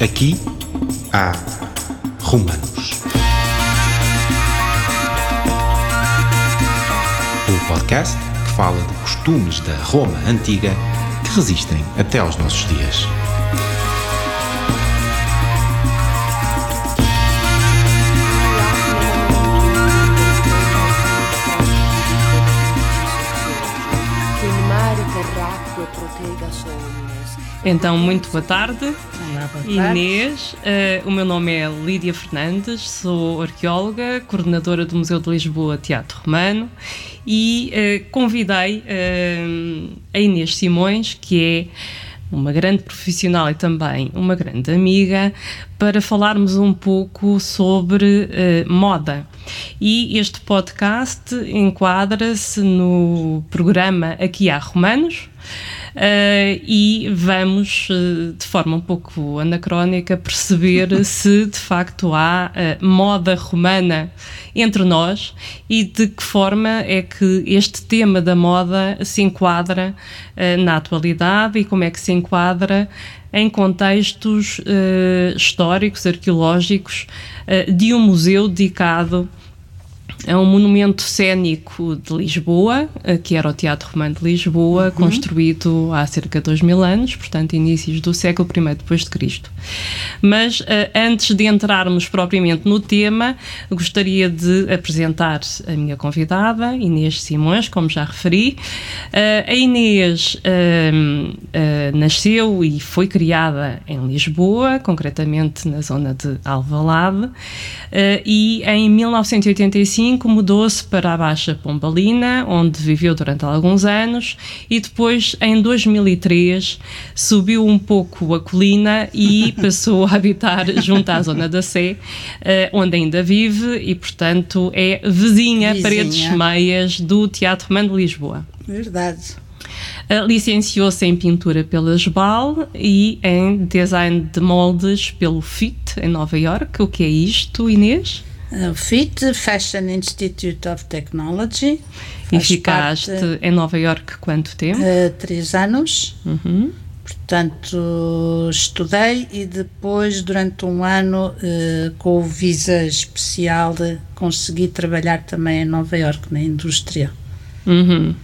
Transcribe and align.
Aqui 0.00 0.40
há 1.12 1.32
Romanos. 2.22 2.92
O 7.48 7.66
podcast 7.66 8.16
que 8.16 8.52
fala 8.54 8.80
de 8.80 8.94
costumes 8.94 9.58
da 9.58 9.74
Roma 9.82 10.16
antiga 10.24 10.70
que 11.24 11.34
resistem 11.34 11.84
até 11.98 12.20
aos 12.20 12.36
nossos 12.36 12.68
dias. 12.68 13.08
Então, 27.64 27.98
muito 27.98 28.30
boa 28.30 28.42
tarde. 28.42 28.94
Inês, 29.66 30.54
eh, 30.64 31.02
o 31.04 31.10
meu 31.10 31.24
nome 31.24 31.52
é 31.52 31.68
Lídia 31.68 32.12
Fernandes, 32.14 32.88
sou 32.88 33.42
arqueóloga, 33.42 34.20
coordenadora 34.26 34.84
do 34.84 34.96
Museu 34.96 35.20
de 35.20 35.30
Lisboa 35.30 35.76
Teatro 35.76 36.20
Romano 36.24 36.70
e 37.26 37.70
eh, 37.72 38.02
convidei 38.10 38.82
eh, 38.86 39.44
a 40.12 40.18
Inês 40.18 40.56
Simões, 40.56 41.16
que 41.20 41.42
é 41.42 41.66
uma 42.30 42.52
grande 42.52 42.82
profissional 42.82 43.50
e 43.50 43.54
também 43.54 44.10
uma 44.14 44.34
grande 44.34 44.70
amiga, 44.70 45.32
para 45.78 46.00
falarmos 46.00 46.56
um 46.56 46.74
pouco 46.74 47.38
sobre 47.38 48.28
eh, 48.32 48.64
moda. 48.68 49.26
E 49.80 50.18
este 50.18 50.40
podcast 50.40 51.34
enquadra-se 51.34 52.60
no 52.60 53.44
programa 53.50 54.16
Aqui 54.20 54.50
há 54.50 54.58
Romanos. 54.58 55.28
Uh, 55.94 56.60
e 56.64 57.10
vamos, 57.12 57.88
uh, 57.90 58.32
de 58.32 58.46
forma 58.46 58.76
um 58.76 58.80
pouco 58.80 59.38
anacrónica, 59.38 60.16
perceber 60.16 61.02
se 61.04 61.46
de 61.46 61.58
facto 61.58 62.14
há 62.14 62.52
uh, 62.52 62.84
moda 62.84 63.34
romana 63.34 64.12
entre 64.54 64.84
nós 64.84 65.34
e 65.68 65.84
de 65.84 66.08
que 66.08 66.22
forma 66.22 66.82
é 66.86 67.02
que 67.02 67.42
este 67.46 67.82
tema 67.82 68.20
da 68.20 68.36
moda 68.36 68.98
se 69.04 69.22
enquadra 69.22 69.94
na 70.64 70.76
atualidade 70.76 71.58
e 71.58 71.64
como 71.64 71.84
é 71.84 71.90
que 71.90 72.00
se 72.00 72.12
enquadra 72.18 72.88
em 73.32 73.48
contextos 73.48 74.60
históricos, 75.36 76.06
arqueológicos, 76.06 77.06
de 77.74 77.92
um 77.94 78.00
museu 78.00 78.48
dedicado 78.48 79.28
é 80.26 80.36
um 80.36 80.44
monumento 80.44 81.02
cênico 81.02 81.96
de 81.96 82.12
Lisboa, 82.12 82.88
eh, 83.04 83.16
que 83.16 83.36
era 83.36 83.48
o 83.48 83.52
Teatro 83.52 83.88
Romano 83.92 84.16
de 84.16 84.24
Lisboa, 84.24 84.86
uhum. 84.86 84.90
construído 84.90 85.90
há 85.92 86.06
cerca 86.06 86.38
de 86.38 86.44
dois 86.44 86.60
mil 86.60 86.82
anos, 86.82 87.14
portanto, 87.16 87.54
inícios 87.54 88.00
do 88.00 88.12
século 88.12 88.48
I 88.54 88.74
depois 88.74 89.04
de 89.04 89.10
Cristo. 89.10 89.50
Mas 90.20 90.60
uh, 90.60 90.64
antes 90.94 91.34
de 91.34 91.46
entrarmos 91.46 92.08
propriamente 92.08 92.68
no 92.68 92.80
tema, 92.80 93.36
gostaria 93.70 94.28
de 94.28 94.70
apresentar 94.72 95.40
a 95.66 95.72
minha 95.72 95.96
convidada, 95.96 96.74
Inês 96.74 97.22
Simões, 97.22 97.68
como 97.68 97.88
já 97.88 98.04
referi. 98.04 98.56
Uh, 99.08 99.50
a 99.50 99.54
Inês 99.54 100.36
nasceu 101.94 102.64
e 102.64 102.80
foi 102.80 103.06
criada 103.06 103.80
em 103.86 104.06
Lisboa, 104.06 104.78
concretamente 104.78 105.68
na 105.68 105.80
zona 105.80 106.14
de 106.14 106.38
Alvalade, 106.44 107.30
e 108.24 108.62
em 108.64 108.90
1985 108.90 109.97
2005 109.98 110.28
mudou-se 110.28 110.84
para 110.84 111.12
a 111.12 111.16
Baixa 111.16 111.58
Pombalina, 111.60 112.44
onde 112.48 112.80
viveu 112.80 113.16
durante 113.16 113.44
alguns 113.44 113.84
anos, 113.84 114.36
e 114.70 114.78
depois, 114.78 115.34
em 115.40 115.60
2003, 115.60 116.78
subiu 117.14 117.66
um 117.66 117.78
pouco 117.78 118.32
a 118.34 118.40
colina 118.40 119.08
e 119.12 119.52
passou 119.60 120.06
a 120.06 120.14
habitar 120.14 120.66
junto 120.80 121.08
à 121.08 121.20
zona 121.20 121.48
da 121.48 121.60
Sé, 121.60 121.96
eh, 122.40 122.70
onde 122.72 122.96
ainda 122.96 123.22
vive 123.24 123.78
e, 123.78 123.94
portanto, 123.96 124.70
é 124.72 125.00
vizinha, 125.04 125.74
vizinha. 125.74 125.82
paredes 125.82 126.30
meias 126.30 127.00
do 127.00 127.26
Teatro 127.26 127.66
Romano 127.68 127.88
de 127.90 127.96
Lisboa. 127.96 128.46
Verdade. 128.66 129.36
Uh, 130.08 130.24
Licenciou-se 130.26 131.04
em 131.04 131.16
pintura 131.16 131.64
pela 131.64 131.94
SBAL 131.96 132.68
e 132.72 133.18
em 133.22 133.66
design 133.66 134.28
de 134.32 134.40
moldes 134.40 135.10
pelo 135.10 135.40
FIT, 135.40 136.00
em 136.00 136.08
Nova 136.08 136.38
York. 136.38 136.80
O 136.80 136.86
que 136.86 137.02
é 137.02 137.08
isto, 137.08 137.68
Inês? 137.68 138.27
O 138.50 138.74
FIT, 138.74 139.34
Fashion 139.34 139.88
Institute 139.88 140.68
of 140.68 140.84
Technology. 140.86 141.80
E 142.30 142.40
ficaste 142.40 143.10
parte, 143.10 143.38
em 143.42 143.50
Nova 143.50 143.78
York 143.78 144.18
quanto 144.18 144.56
tempo? 144.56 144.78
Uh, 144.80 145.10
três 145.18 145.54
anos. 145.54 146.16
Uhum. 146.24 146.72
Portanto, 147.02 148.48
estudei 148.50 149.26
e 149.32 149.46
depois, 149.46 150.22
durante 150.22 150.64
um 150.66 150.84
ano, 150.84 151.28
uh, 151.28 151.90
com 151.98 152.18
o 152.18 152.22
visa 152.22 152.84
especial, 152.84 153.74
consegui 154.14 154.68
trabalhar 154.68 155.22
também 155.22 155.62
em 155.62 155.64
Nova 155.64 155.96
York, 155.96 156.32
na 156.32 156.40
indústria. 156.40 157.10
Uhum 157.66 158.14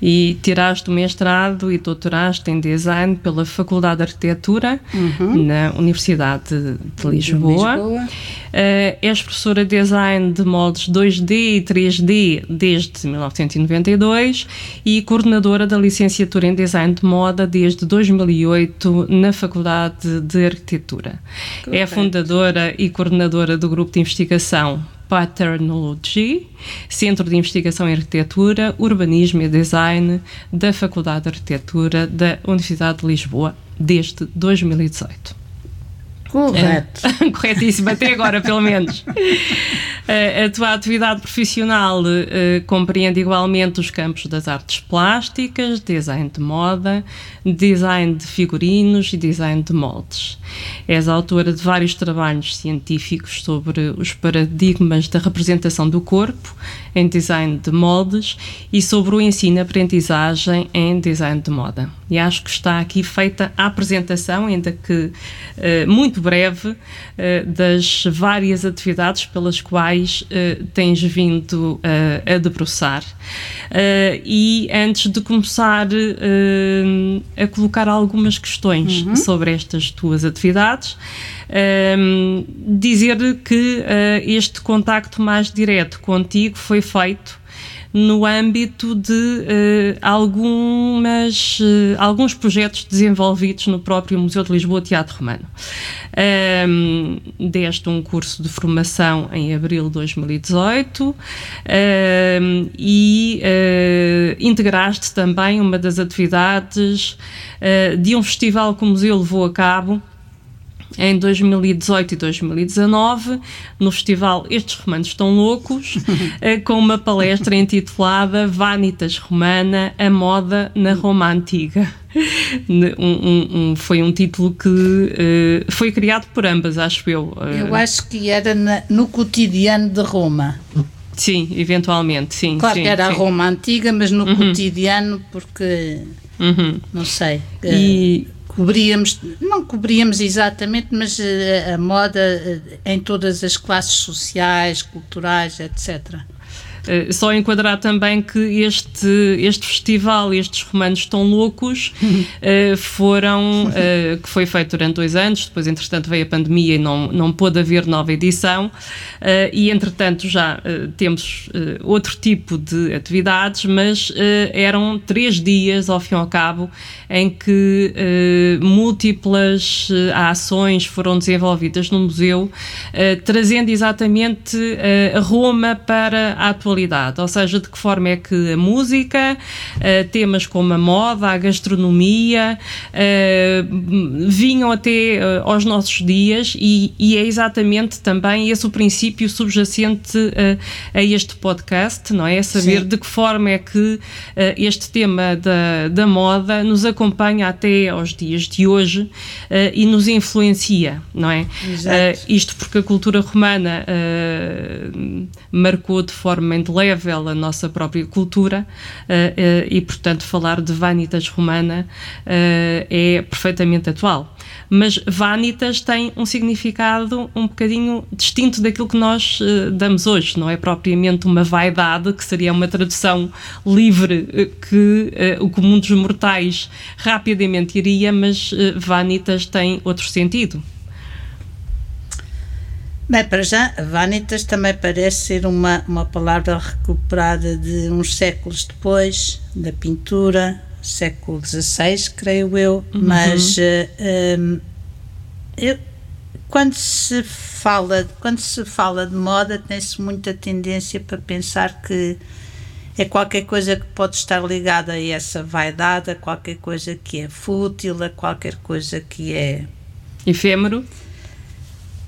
e 0.00 0.36
tiraste 0.42 0.90
o 0.90 0.92
mestrado 0.92 1.70
e 1.70 1.78
doutoraste 1.78 2.50
em 2.50 2.60
design 2.60 3.16
pela 3.16 3.44
Faculdade 3.44 3.98
de 3.98 4.02
Arquitetura 4.02 4.80
uhum. 4.92 5.44
na 5.44 5.72
Universidade 5.76 6.76
de 6.96 7.08
Lisboa. 7.08 7.76
De 7.76 7.82
Lisboa. 7.82 8.08
Uh, 8.52 8.98
és 9.00 9.22
professora 9.22 9.64
de 9.64 9.78
design 9.78 10.32
de 10.32 10.44
moldes 10.44 10.88
2D 10.90 11.30
e 11.30 11.62
3D 11.62 12.44
desde 12.50 13.06
1992 13.06 14.46
e 14.84 15.00
coordenadora 15.02 15.66
da 15.66 15.78
licenciatura 15.78 16.48
em 16.48 16.54
design 16.54 16.92
de 16.92 17.04
moda 17.04 17.46
desde 17.46 17.86
2008 17.86 19.06
na 19.08 19.32
Faculdade 19.32 20.20
de 20.20 20.44
Arquitetura. 20.44 21.18
Correto. 21.64 21.82
É 21.82 21.86
fundadora 21.86 22.74
e 22.76 22.90
coordenadora 22.90 23.56
do 23.56 23.68
grupo 23.68 23.92
de 23.92 24.00
investigação 24.00 24.84
Paternology, 25.12 26.46
Centro 26.88 27.28
de 27.28 27.36
Investigação 27.36 27.86
em 27.86 27.92
Arquitetura, 27.92 28.74
Urbanismo 28.78 29.42
e 29.42 29.48
Design 29.48 30.22
da 30.50 30.72
Faculdade 30.72 31.24
de 31.24 31.28
Arquitetura 31.28 32.06
da 32.06 32.38
Universidade 32.46 33.00
de 33.00 33.06
Lisboa, 33.08 33.54
desde 33.78 34.24
2018. 34.34 35.41
Correto. 36.32 37.02
É, 37.06 37.28
corretíssimo, 37.30 37.90
até 37.90 38.14
agora, 38.14 38.40
pelo 38.40 38.62
menos. 38.62 39.04
a 39.06 40.48
tua 40.48 40.72
atividade 40.72 41.20
profissional 41.20 42.00
uh, 42.00 42.64
compreende 42.66 43.20
igualmente 43.20 43.80
os 43.80 43.90
campos 43.90 44.24
das 44.24 44.48
artes 44.48 44.80
plásticas, 44.80 45.78
design 45.78 46.30
de 46.32 46.40
moda, 46.40 47.04
design 47.44 48.14
de 48.14 48.26
figurinos 48.26 49.12
e 49.12 49.18
design 49.18 49.62
de 49.62 49.74
moldes. 49.74 50.38
És 50.88 51.06
autora 51.06 51.52
de 51.52 51.62
vários 51.62 51.94
trabalhos 51.94 52.56
científicos 52.56 53.42
sobre 53.42 53.90
os 53.98 54.14
paradigmas 54.14 55.08
da 55.08 55.18
representação 55.18 55.86
do 55.86 56.00
corpo 56.00 56.56
em 56.94 57.08
design 57.08 57.58
de 57.58 57.70
moldes 57.70 58.36
e 58.72 58.82
sobre 58.82 59.14
o 59.14 59.20
ensino-aprendizagem 59.20 60.68
em 60.72 61.00
design 61.00 61.40
de 61.40 61.50
moda. 61.50 61.88
E 62.10 62.18
acho 62.18 62.44
que 62.44 62.50
está 62.50 62.78
aqui 62.78 63.02
feita 63.02 63.50
a 63.56 63.66
apresentação, 63.66 64.46
ainda 64.46 64.70
que 64.70 64.92
uh, 65.56 65.90
muito 65.90 66.20
breve, 66.20 66.68
uh, 66.68 66.76
das 67.46 68.04
várias 68.06 68.66
atividades 68.66 69.24
pelas 69.24 69.62
quais 69.62 70.22
uh, 70.22 70.64
tens 70.74 71.02
vindo 71.02 71.80
a 72.26 72.38
debruçar. 72.38 73.02
e 74.24 74.68
antes 74.72 75.10
de 75.10 75.20
começar 75.20 75.88
a 77.36 77.46
colocar 77.48 77.88
algumas 77.88 78.38
questões 78.38 79.02
uhum. 79.02 79.16
sobre 79.16 79.52
estas 79.52 79.90
tuas 79.90 80.24
atividades, 80.24 80.96
dizer 82.66 83.40
que 83.44 83.84
este 84.24 84.60
contacto 84.60 85.20
mais 85.20 85.52
direto 85.52 86.00
contigo 86.00 86.56
foi 86.56 86.80
feito 86.80 87.42
no 87.92 88.24
âmbito 88.24 88.94
de 88.94 89.12
uh, 89.12 89.98
algumas, 90.00 91.60
uh, 91.60 91.96
alguns 91.98 92.32
projetos 92.32 92.84
desenvolvidos 92.84 93.66
no 93.66 93.78
próprio 93.78 94.18
Museu 94.18 94.42
de 94.42 94.52
Lisboa 94.52 94.80
Teatro 94.80 95.18
Romano. 95.18 95.44
Um, 96.68 97.18
deste 97.50 97.88
um 97.88 98.02
curso 98.02 98.42
de 98.42 98.48
formação 98.48 99.28
em 99.32 99.54
abril 99.54 99.84
de 99.84 99.90
2018 99.92 101.04
um, 101.04 101.14
e 102.78 103.42
uh, 103.42 104.36
integraste 104.40 105.14
também 105.14 105.60
uma 105.60 105.78
das 105.78 105.98
atividades 105.98 107.18
de 108.00 108.16
um 108.16 108.22
festival 108.24 108.74
que 108.74 108.82
o 108.82 108.86
museu 108.86 109.16
levou 109.16 109.44
a 109.44 109.52
cabo 109.52 110.02
em 110.98 111.18
2018 111.18 112.12
e 112.12 112.16
2019, 112.16 113.40
no 113.78 113.90
festival 113.90 114.46
Estes 114.50 114.76
Romanos 114.76 115.08
Estão 115.08 115.34
Loucos, 115.34 115.96
eh, 116.40 116.58
com 116.58 116.74
uma 116.74 116.98
palestra 116.98 117.54
intitulada 117.54 118.46
Vanitas 118.46 119.18
Romana, 119.18 119.94
a 119.98 120.10
moda 120.10 120.70
na 120.74 120.92
Roma 120.94 121.30
Antiga. 121.30 121.92
Um, 122.68 122.84
um, 122.98 123.70
um, 123.70 123.76
foi 123.76 124.02
um 124.02 124.12
título 124.12 124.52
que 124.52 124.68
uh, 124.68 125.72
foi 125.72 125.90
criado 125.90 126.26
por 126.34 126.44
ambas, 126.44 126.76
acho 126.76 127.08
eu. 127.08 127.32
Eu 127.58 127.74
acho 127.74 128.06
que 128.08 128.28
era 128.28 128.54
na, 128.54 128.82
no 128.90 129.08
cotidiano 129.08 129.88
de 129.88 130.02
Roma. 130.02 130.60
Sim, 131.16 131.48
eventualmente, 131.56 132.34
sim. 132.34 132.58
Claro 132.58 132.74
sim, 132.74 132.82
que 132.82 132.88
era 132.88 133.06
sim. 133.06 133.12
a 133.12 133.14
Roma 133.14 133.48
antiga, 133.48 133.92
mas 133.92 134.10
no 134.10 134.24
uhum. 134.24 134.36
cotidiano, 134.36 135.22
porque. 135.30 136.00
Uhum. 136.38 136.80
Não 136.92 137.04
sei. 137.04 137.40
E 137.62 138.26
cobríamos, 138.54 139.20
não 139.40 139.64
cobríamos 139.64 140.20
exatamente, 140.20 140.88
mas 140.92 141.18
a, 141.20 141.74
a 141.74 141.78
moda 141.78 142.62
em 142.84 143.00
todas 143.00 143.42
as 143.42 143.56
classes 143.56 143.94
sociais, 143.94 144.82
culturais, 144.82 145.58
etc. 145.60 146.20
Uh, 146.82 147.12
só 147.12 147.32
enquadrar 147.32 147.78
também 147.78 148.20
que 148.20 148.38
este, 148.38 149.06
este 149.38 149.66
festival, 149.66 150.34
estes 150.34 150.62
romanos 150.62 151.06
tão 151.06 151.22
loucos, 151.22 151.92
uh, 152.02 152.76
foram, 152.78 153.66
uh, 153.66 154.18
que 154.20 154.28
foi 154.28 154.46
feito 154.46 154.76
durante 154.76 154.96
dois 154.96 155.14
anos, 155.14 155.46
depois 155.46 155.66
entretanto 155.66 156.10
veio 156.10 156.24
a 156.24 156.26
pandemia 156.26 156.74
e 156.74 156.78
não, 156.78 157.12
não 157.12 157.32
pôde 157.32 157.58
haver 157.60 157.86
nova 157.86 158.12
edição, 158.12 158.70
e 159.52 159.70
entretanto 159.70 160.28
já 160.28 160.60
temos 160.96 161.48
outro 161.82 162.16
tipo 162.20 162.58
de 162.58 162.94
atividades, 162.94 163.64
mas 163.64 164.12
eram 164.52 165.00
três 165.04 165.40
dias, 165.40 165.88
ao 165.88 166.00
fim 166.00 166.14
e 166.14 166.18
ao 166.18 166.26
cabo, 166.26 166.70
em 167.08 167.30
que 167.30 167.94
múltiplas 168.60 169.88
ações 170.14 170.86
foram 170.86 171.18
desenvolvidas 171.18 171.90
no 171.90 172.00
museu, 172.00 172.50
trazendo 173.24 173.70
exatamente 173.70 174.56
Roma 175.22 175.74
para 175.74 176.34
a 176.34 176.50
atualidade 176.50 176.71
atualidade, 176.72 177.20
ou 177.20 177.28
seja, 177.28 177.60
de 177.60 177.68
que 177.68 177.78
forma 177.78 178.08
é 178.08 178.16
que 178.16 178.52
a 178.52 178.56
música, 178.56 179.36
uh, 179.76 180.08
temas 180.08 180.46
como 180.46 180.72
a 180.72 180.78
moda, 180.78 181.28
a 181.28 181.38
gastronomia, 181.38 182.58
uh, 182.88 184.28
vinham 184.28 184.72
até 184.72 185.20
uh, 185.20 185.48
aos 185.48 185.64
nossos 185.64 186.04
dias 186.04 186.54
e, 186.58 186.94
e, 186.98 187.16
é 187.16 187.26
exatamente 187.26 188.00
também 188.00 188.50
esse 188.50 188.66
o 188.66 188.70
princípio 188.70 189.28
subjacente 189.28 190.18
a 190.94 191.02
este 191.02 191.34
podcast, 191.36 192.12
não 192.12 192.26
é? 192.26 192.42
Saber 192.42 192.80
Sim. 192.80 192.88
de 192.88 192.96
que 192.96 193.06
forma 193.06 193.50
é 193.50 193.58
que 193.58 193.98
este 194.56 194.90
tema 194.90 195.36
da, 195.36 195.88
da 195.88 196.06
moda 196.06 196.62
nos 196.64 196.84
acompanha 196.84 197.48
até 197.48 197.88
aos 197.88 198.14
dias 198.14 198.42
de 198.42 198.66
hoje 198.66 199.10
e 199.74 199.84
nos 199.84 200.08
influencia, 200.08 201.02
não 201.14 201.30
é? 201.30 201.46
isto 202.28 202.56
porque 202.56 202.78
a 202.78 202.82
cultura 202.82 203.20
romana 203.20 203.84
marcou 205.50 206.02
de 206.02 206.12
forma 206.12 206.54
indelével 206.62 207.28
a 207.28 207.34
nossa 207.34 207.68
própria 207.68 208.06
cultura 208.06 208.66
uh, 209.02 209.12
uh, 209.12 209.66
e, 209.68 209.80
portanto, 209.80 210.22
falar 210.22 210.60
de 210.60 210.72
vanitas 210.72 211.28
romana 211.28 211.86
uh, 212.20 212.86
é 212.88 213.22
perfeitamente 213.28 213.90
atual. 213.90 214.36
Mas 214.70 214.98
vanitas 215.06 215.80
tem 215.80 216.12
um 216.16 216.24
significado 216.24 217.30
um 217.34 217.46
bocadinho 217.46 218.04
distinto 218.10 218.62
daquilo 218.62 218.88
que 218.88 218.96
nós 218.96 219.38
damos 219.74 220.06
hoje, 220.06 220.38
não 220.38 220.48
é 220.48 220.56
propriamente 220.56 221.26
uma 221.26 221.44
vaidade, 221.44 222.12
que 222.14 222.24
seria 222.24 222.52
uma 222.52 222.66
tradução 222.66 223.30
livre 223.66 224.50
que 224.70 225.12
o 225.40 225.50
comum 225.50 225.78
dos 225.78 225.90
mortais 225.90 226.70
rapidamente 226.96 227.76
iria, 227.76 228.10
mas 228.12 228.50
vanitas 228.76 229.44
tem 229.44 229.78
outro 229.84 230.06
sentido. 230.08 230.62
Bem, 233.12 233.24
para 233.24 233.42
já, 233.42 233.74
vanitas 233.90 234.42
também 234.42 234.72
parece 234.72 235.26
ser 235.26 235.44
uma, 235.44 235.84
uma 235.86 236.06
palavra 236.06 236.56
recuperada 236.56 237.58
de 237.58 237.90
uns 237.90 238.16
séculos 238.16 238.64
depois, 238.64 239.38
da 239.54 239.70
pintura, 239.70 240.58
século 240.80 241.38
XVI, 241.44 242.08
creio 242.16 242.56
eu, 242.56 242.82
uhum. 242.94 243.02
mas 243.02 243.58
uh, 243.58 243.60
eh, 243.60 244.36
um, 244.38 244.58
eu, 245.58 245.78
quando 246.48 246.72
se 246.72 247.22
fala 247.22 248.08
quando 248.18 248.38
se 248.38 248.64
fala 248.64 249.06
de 249.06 249.14
moda 249.14 249.58
tem-se 249.58 250.00
muita 250.00 250.32
tendência 250.32 250.98
para 250.98 251.18
pensar 251.18 251.82
que 251.82 252.16
é 252.96 253.04
qualquer 253.04 253.42
coisa 253.42 253.76
que 253.76 253.84
pode 253.94 254.16
estar 254.16 254.42
ligada 254.42 254.92
a 254.94 255.06
essa 255.06 255.42
vaidade, 255.42 256.10
a 256.10 256.14
qualquer 256.14 256.56
coisa 256.56 256.94
que 256.94 257.20
é 257.20 257.28
fútil, 257.28 258.02
a 258.02 258.08
qualquer 258.08 258.56
coisa 258.56 259.00
que 259.00 259.34
é 259.34 259.66
efêmero 260.26 260.82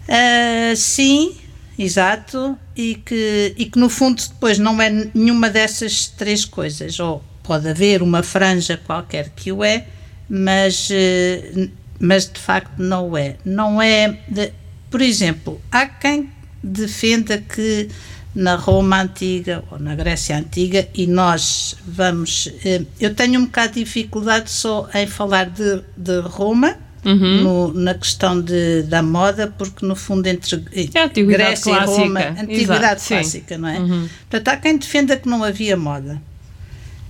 Uh, 0.09 0.77
sim, 0.77 1.37
exato, 1.79 2.59
e 2.77 2.97
que, 2.97 3.55
e 3.57 3.67
que 3.67 3.79
no 3.79 3.89
fundo 3.89 4.23
depois 4.23 4.59
não 4.59 4.81
é 4.81 4.91
nenhuma 5.15 5.49
dessas 5.49 6.07
três 6.07 6.45
coisas, 6.45 7.01
ou 7.01 7.25
pode 7.43 7.69
haver 7.69 8.03
uma 8.03 8.23
franja 8.23 8.77
qualquer 8.77 9.31
que 9.31 9.51
o 9.51 9.65
é, 9.65 9.87
mas, 10.29 10.91
uh, 10.91 11.71
mas 11.99 12.31
de 12.31 12.39
facto 12.39 12.79
não 12.79 13.17
é. 13.17 13.37
Não 13.45 13.81
é, 13.81 14.19
de, 14.29 14.53
por 14.91 15.01
exemplo, 15.01 15.61
há 15.71 15.87
quem 15.87 16.31
defenda 16.63 17.39
que 17.39 17.89
na 18.35 18.57
Roma 18.57 19.01
Antiga 19.01 19.63
ou 19.71 19.79
na 19.79 19.95
Grécia 19.95 20.37
Antiga 20.37 20.89
e 20.95 21.07
nós 21.07 21.77
vamos. 21.87 22.47
Uh, 22.47 22.87
eu 23.01 23.15
tenho 23.15 23.41
um 23.41 23.45
bocado 23.47 23.75
de 23.75 23.85
dificuldade 23.85 24.51
só 24.51 24.89
em 24.95 25.07
falar 25.07 25.49
de, 25.49 25.83
de 25.97 26.21
Roma 26.21 26.77
uhum. 27.05 27.43
no, 27.43 27.75
na 27.75 27.95
questão 27.95 28.41
de, 28.41 28.83
da 28.83 29.03
moda, 29.03 29.53
porque 29.59 29.85
no 29.85 29.95
fundo 29.95 30.27
entre 30.27 30.57
é 30.73 31.23
Grécia 31.23 31.73
clássica. 31.73 32.01
e 32.01 32.05
Roma, 32.05 32.21
antiguidade 32.21 32.85
Exato, 32.85 33.09
clássica, 33.09 33.55
sim. 33.55 33.61
não 33.61 33.69
é? 33.69 33.79
Uhum. 33.79 34.09
Portanto, 34.29 34.49
há 34.49 34.57
quem 34.57 34.77
defenda 34.77 35.17
que 35.17 35.29
não 35.29 35.43
havia 35.43 35.77
moda. 35.77 36.21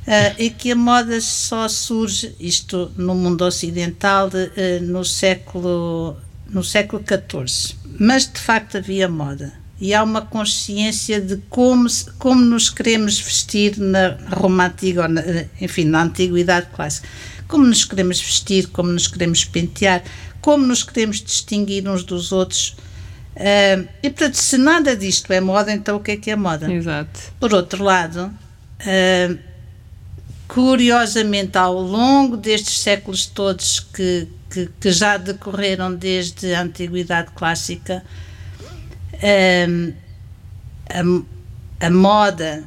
Uh, 0.07 0.35
e 0.39 0.51
que 0.51 0.71
a 0.71 0.77
moda 0.77 1.19
só 1.19 1.67
surge, 1.67 2.35
isto 2.39 2.93
no 2.95 3.15
mundo 3.15 3.43
ocidental, 3.43 4.29
uh, 4.29 4.85
no 4.85 5.03
século 5.03 6.17
no 6.51 6.63
século 6.63 7.03
XIV. 7.03 7.75
Mas 7.99 8.31
de 8.31 8.39
facto 8.39 8.77
havia 8.77 9.09
moda 9.09 9.53
e 9.81 9.93
há 9.93 10.03
uma 10.03 10.23
consciência 10.23 11.21
de 11.21 11.37
como, 11.49 11.87
como 12.19 12.41
nos 12.41 12.71
queremos 12.71 13.19
vestir 13.19 13.77
na 13.79 14.17
Roma 14.31 14.67
Antiga, 14.67 15.03
ou 15.03 15.09
na, 15.09 15.23
enfim, 15.61 15.85
na 15.85 16.03
Antiguidade 16.03 16.69
Clássica 16.75 17.09
como 17.55 17.67
nos 17.67 17.85
queremos 17.85 18.21
vestir, 18.21 18.67
como 18.71 18.91
nos 18.91 19.07
queremos 19.07 19.45
pentear, 19.45 20.03
como 20.41 20.67
nos 20.67 20.83
queremos 20.83 21.23
distinguir 21.23 21.89
uns 21.89 22.03
dos 22.03 22.33
outros. 22.33 22.77
Uh, 23.37 23.87
e 24.03 24.11
portanto, 24.11 24.35
se 24.35 24.59
nada 24.59 24.97
disto 24.97 25.33
é 25.33 25.41
moda, 25.41 25.71
então 25.71 25.99
o 25.99 26.01
que 26.01 26.11
é 26.11 26.17
que 26.17 26.33
é 26.33 26.37
moda? 26.37 26.69
Exato. 26.73 27.33
Por 27.39 27.55
outro 27.55 27.85
lado, 27.85 28.29
uh, 28.81 29.39
curiosamente, 30.49 31.57
ao 31.57 31.81
longo 31.81 32.37
destes 32.37 32.81
séculos 32.81 33.25
todos 33.25 33.79
que, 33.79 34.27
que, 34.51 34.69
que, 34.81 34.91
já 34.91 35.17
decorreram 35.17 35.95
desde 35.95 36.53
a 36.57 36.63
Antiguidade 36.63 37.31
Clássica, 37.37 38.03
uh, 39.13 39.95
a, 40.91 41.87
a 41.87 41.91
moda 41.91 42.65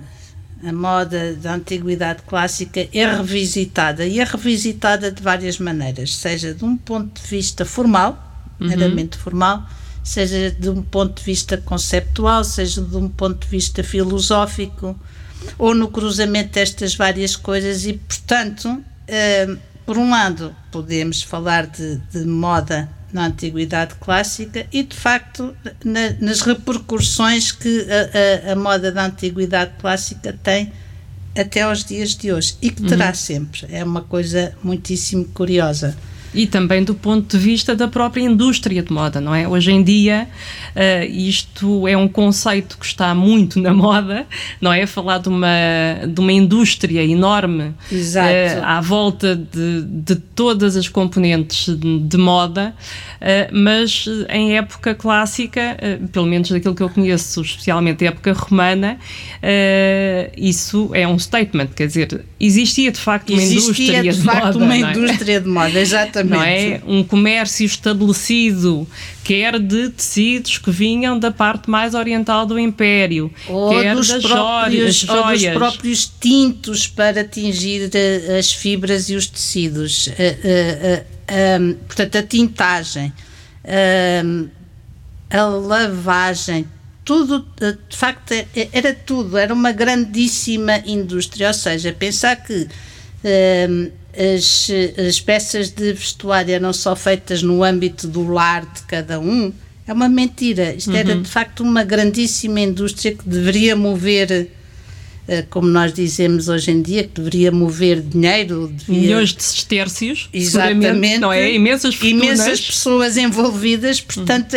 a 0.64 0.72
moda 0.72 1.36
da 1.36 1.54
antiguidade 1.54 2.24
clássica 2.28 2.88
é 2.92 3.06
revisitada 3.06 4.06
e 4.06 4.20
é 4.20 4.24
revisitada 4.24 5.12
de 5.12 5.22
várias 5.22 5.60
maneiras, 5.60 6.16
seja 6.16 6.54
de 6.54 6.66
um 6.66 6.76
ponto 6.76 7.22
de 7.22 7.28
vista 7.28 7.66
formal, 7.66 8.46
uhum. 8.60 8.68
meramente 8.68 9.18
formal, 9.18 9.68
seja 10.04 10.52
de 10.52 10.70
um 10.70 10.82
ponto 10.82 11.20
de 11.20 11.24
vista 11.24 11.58
conceptual, 11.58 12.44
seja 12.44 12.82
de 12.82 12.96
um 12.98 13.10
ponto 13.10 13.46
de 13.46 13.48
vista 13.48 13.84
filosófico, 13.84 15.00
ou 15.58 15.76
no 15.76 15.90
cruzamento 15.90 16.54
destas 16.54 16.96
várias 16.96 17.36
coisas, 17.36 17.86
e 17.86 17.94
portanto, 17.94 18.84
eh, 19.08 19.56
por 19.86 19.98
um 19.98 20.10
lado, 20.10 20.56
podemos 20.72 21.22
falar 21.22 21.68
de, 21.68 21.98
de 22.12 22.26
moda 22.26 22.90
na 23.12 23.28
Antiguidade 23.28 23.96
Clássica 23.96 24.68
e, 24.72 24.84
de 24.84 24.96
facto, 24.96 25.56
na, 25.84 26.12
nas 26.20 26.42
repercussões 26.42 27.52
que 27.52 27.88
a, 27.90 28.50
a, 28.50 28.54
a, 28.54 28.56
moda 28.56 28.92
da 28.92 29.06
Antiguidade 29.06 29.72
Clássica 29.80 30.38
tem 30.44 30.72
até 31.38 31.62
aos 31.62 31.84
dias 31.84 32.16
de 32.16 32.34
hoje 32.34 32.58
e 32.62 32.70
que 32.70 32.84
terá 32.84 33.10
uhum. 33.10 33.16
sempre. 33.16 33.68
É 33.70 33.84
uma 33.84 34.02
coisa 34.02 34.54
muitíssimo 34.64 35.26
curiosa 35.26 35.96
e 36.38 36.46
também 36.46 36.84
do 36.84 36.94
ponto 36.94 37.36
de 37.36 37.44
vista 37.44 37.76
da 37.76 37.88
própria 37.88 38.22
indústria 38.22 38.84
de 38.84 38.94
moda, 38.94 39.20
não 39.20 39.34
é? 39.34 39.48
Hoje 39.48 39.72
em 39.72 39.82
dia, 39.82 40.28
uh, 40.76 41.04
isto 41.12 41.88
é 41.88 41.98
um 41.98 42.08
conceito 42.08 42.78
que 42.78 42.86
está 42.86 43.16
muito 43.16 43.60
na 43.60 43.74
moda, 43.74 44.28
não 44.62 44.72
é? 44.72 44.86
Falar 44.86 45.18
de 45.18 45.30
uma, 45.30 45.48
de 46.08 46.20
uma 46.22 46.32
indústria 46.32 47.04
enorme 47.04 47.64
uh, 47.64 48.64
à 48.64 48.80
volta 48.80 49.36
de, 49.36 49.82
de 49.82 50.16
todas 50.16 50.78
as 50.78 50.88
componentes 50.88 51.76
de, 51.76 52.00
de 52.02 52.18
moda, 52.18 52.76
uh, 53.16 53.52
mas 53.52 54.06
em 54.30 54.56
época 54.58 54.94
clássica, 54.94 55.76
pelo 56.12 56.28
menos 56.28 56.52
daquilo 56.52 56.76
que 56.76 56.84
eu 56.84 56.90
conheço, 56.90 57.42
especialmente 57.42 58.06
a 58.06 58.10
época 58.10 58.32
romana, 58.34 59.00
isso 60.38 60.92
é 60.94 61.08
um 61.08 61.18
statement, 61.18 61.68
quer 61.76 61.88
dizer, 61.88 62.24
existia 62.40 62.92
de 62.92 63.00
facto 63.00 63.32
uma 63.32 63.42
existia 63.42 64.00
indústria 64.00 64.04
de, 64.04 64.20
de 64.20 64.24
facto 64.24 64.46
moda, 64.46 64.58
uma 64.58 64.76
é? 64.76 64.80
indústria 64.80 65.42
de 65.42 65.48
moda, 65.48 65.80
exatamente. 65.80 66.27
Não 66.30 66.44
é? 66.44 66.82
Um 66.86 67.04
comércio 67.04 67.66
estabelecido, 67.66 68.88
quer 69.24 69.60
de 69.60 69.90
tecidos 69.90 70.58
que 70.58 70.72
vinham 70.72 71.18
da 71.18 71.32
parte 71.32 71.70
mais 71.70 71.94
oriental 71.94 72.46
do 72.46 72.60
Império, 72.60 73.32
ou 73.48 73.70
quer 73.70 73.96
dos 73.96 74.08
das 74.08 74.24
próprios, 74.24 74.96
joias. 74.96 75.44
Ou 75.44 75.50
dos 75.50 75.58
próprios 75.58 76.12
tintos 76.20 76.88
para 76.88 77.22
atingir 77.22 77.90
eh, 77.94 78.38
as 78.40 78.52
fibras 78.52 79.10
e 79.10 79.16
os 79.16 79.28
tecidos. 79.28 80.08
Uh, 80.08 80.12
uh, 80.12 81.18
um, 81.62 81.74
portanto, 81.74 82.18
a 82.18 82.24
tintagem, 82.24 83.12
a 85.30 85.44
lavagem, 85.44 86.66
tudo, 87.04 87.46
de 87.60 87.96
facto, 87.96 88.34
era 88.72 88.94
tudo, 88.94 89.38
era 89.38 89.54
uma 89.54 89.72
grandíssima 89.72 90.78
indústria. 90.86 91.48
Ou 91.48 91.54
seja, 91.54 91.94
pensar 91.94 92.36
que 92.38 92.64
uh, 92.64 93.92
as, 94.36 94.70
as 95.08 95.20
peças 95.20 95.70
de 95.70 95.94
vestuário 95.94 96.54
eram 96.54 96.74
só 96.74 96.96
feitas 96.96 97.44
no 97.44 97.64
âmbito 97.64 98.08
do 98.08 98.28
lar 98.32 98.66
de 98.66 98.82
cada 98.84 99.20
um, 99.20 99.54
é 99.88 99.94
uma 99.94 100.10
mentira. 100.10 100.74
Isto 100.74 100.92
uhum. 100.92 100.98
era 100.98 101.16
de 101.16 101.30
facto 101.30 101.62
uma 101.62 101.84
grandíssima 101.84 102.60
indústria 102.60 103.14
que 103.14 103.28
deveria 103.28 103.76
mover 103.76 104.50
eh, 105.28 105.44
como 105.50 105.68
nós 105.68 105.92
dizemos 105.92 106.48
hoje 106.48 106.72
em 106.72 106.82
dia, 106.82 107.04
que 107.04 107.16
deveria 107.16 107.52
mover 107.52 108.02
dinheiro. 108.02 108.72
Devia... 108.74 109.02
Milhões 109.02 109.34
de 109.34 109.44
sestércios, 109.44 110.30
Exatamente. 110.32 111.20
Não 111.20 111.34
é? 111.34 111.52
Imensas 111.52 111.96
fortunas. 111.96 112.40
Imensas 112.40 112.62
pessoas 112.62 113.18
envolvidas, 113.18 114.00
portanto, 114.00 114.56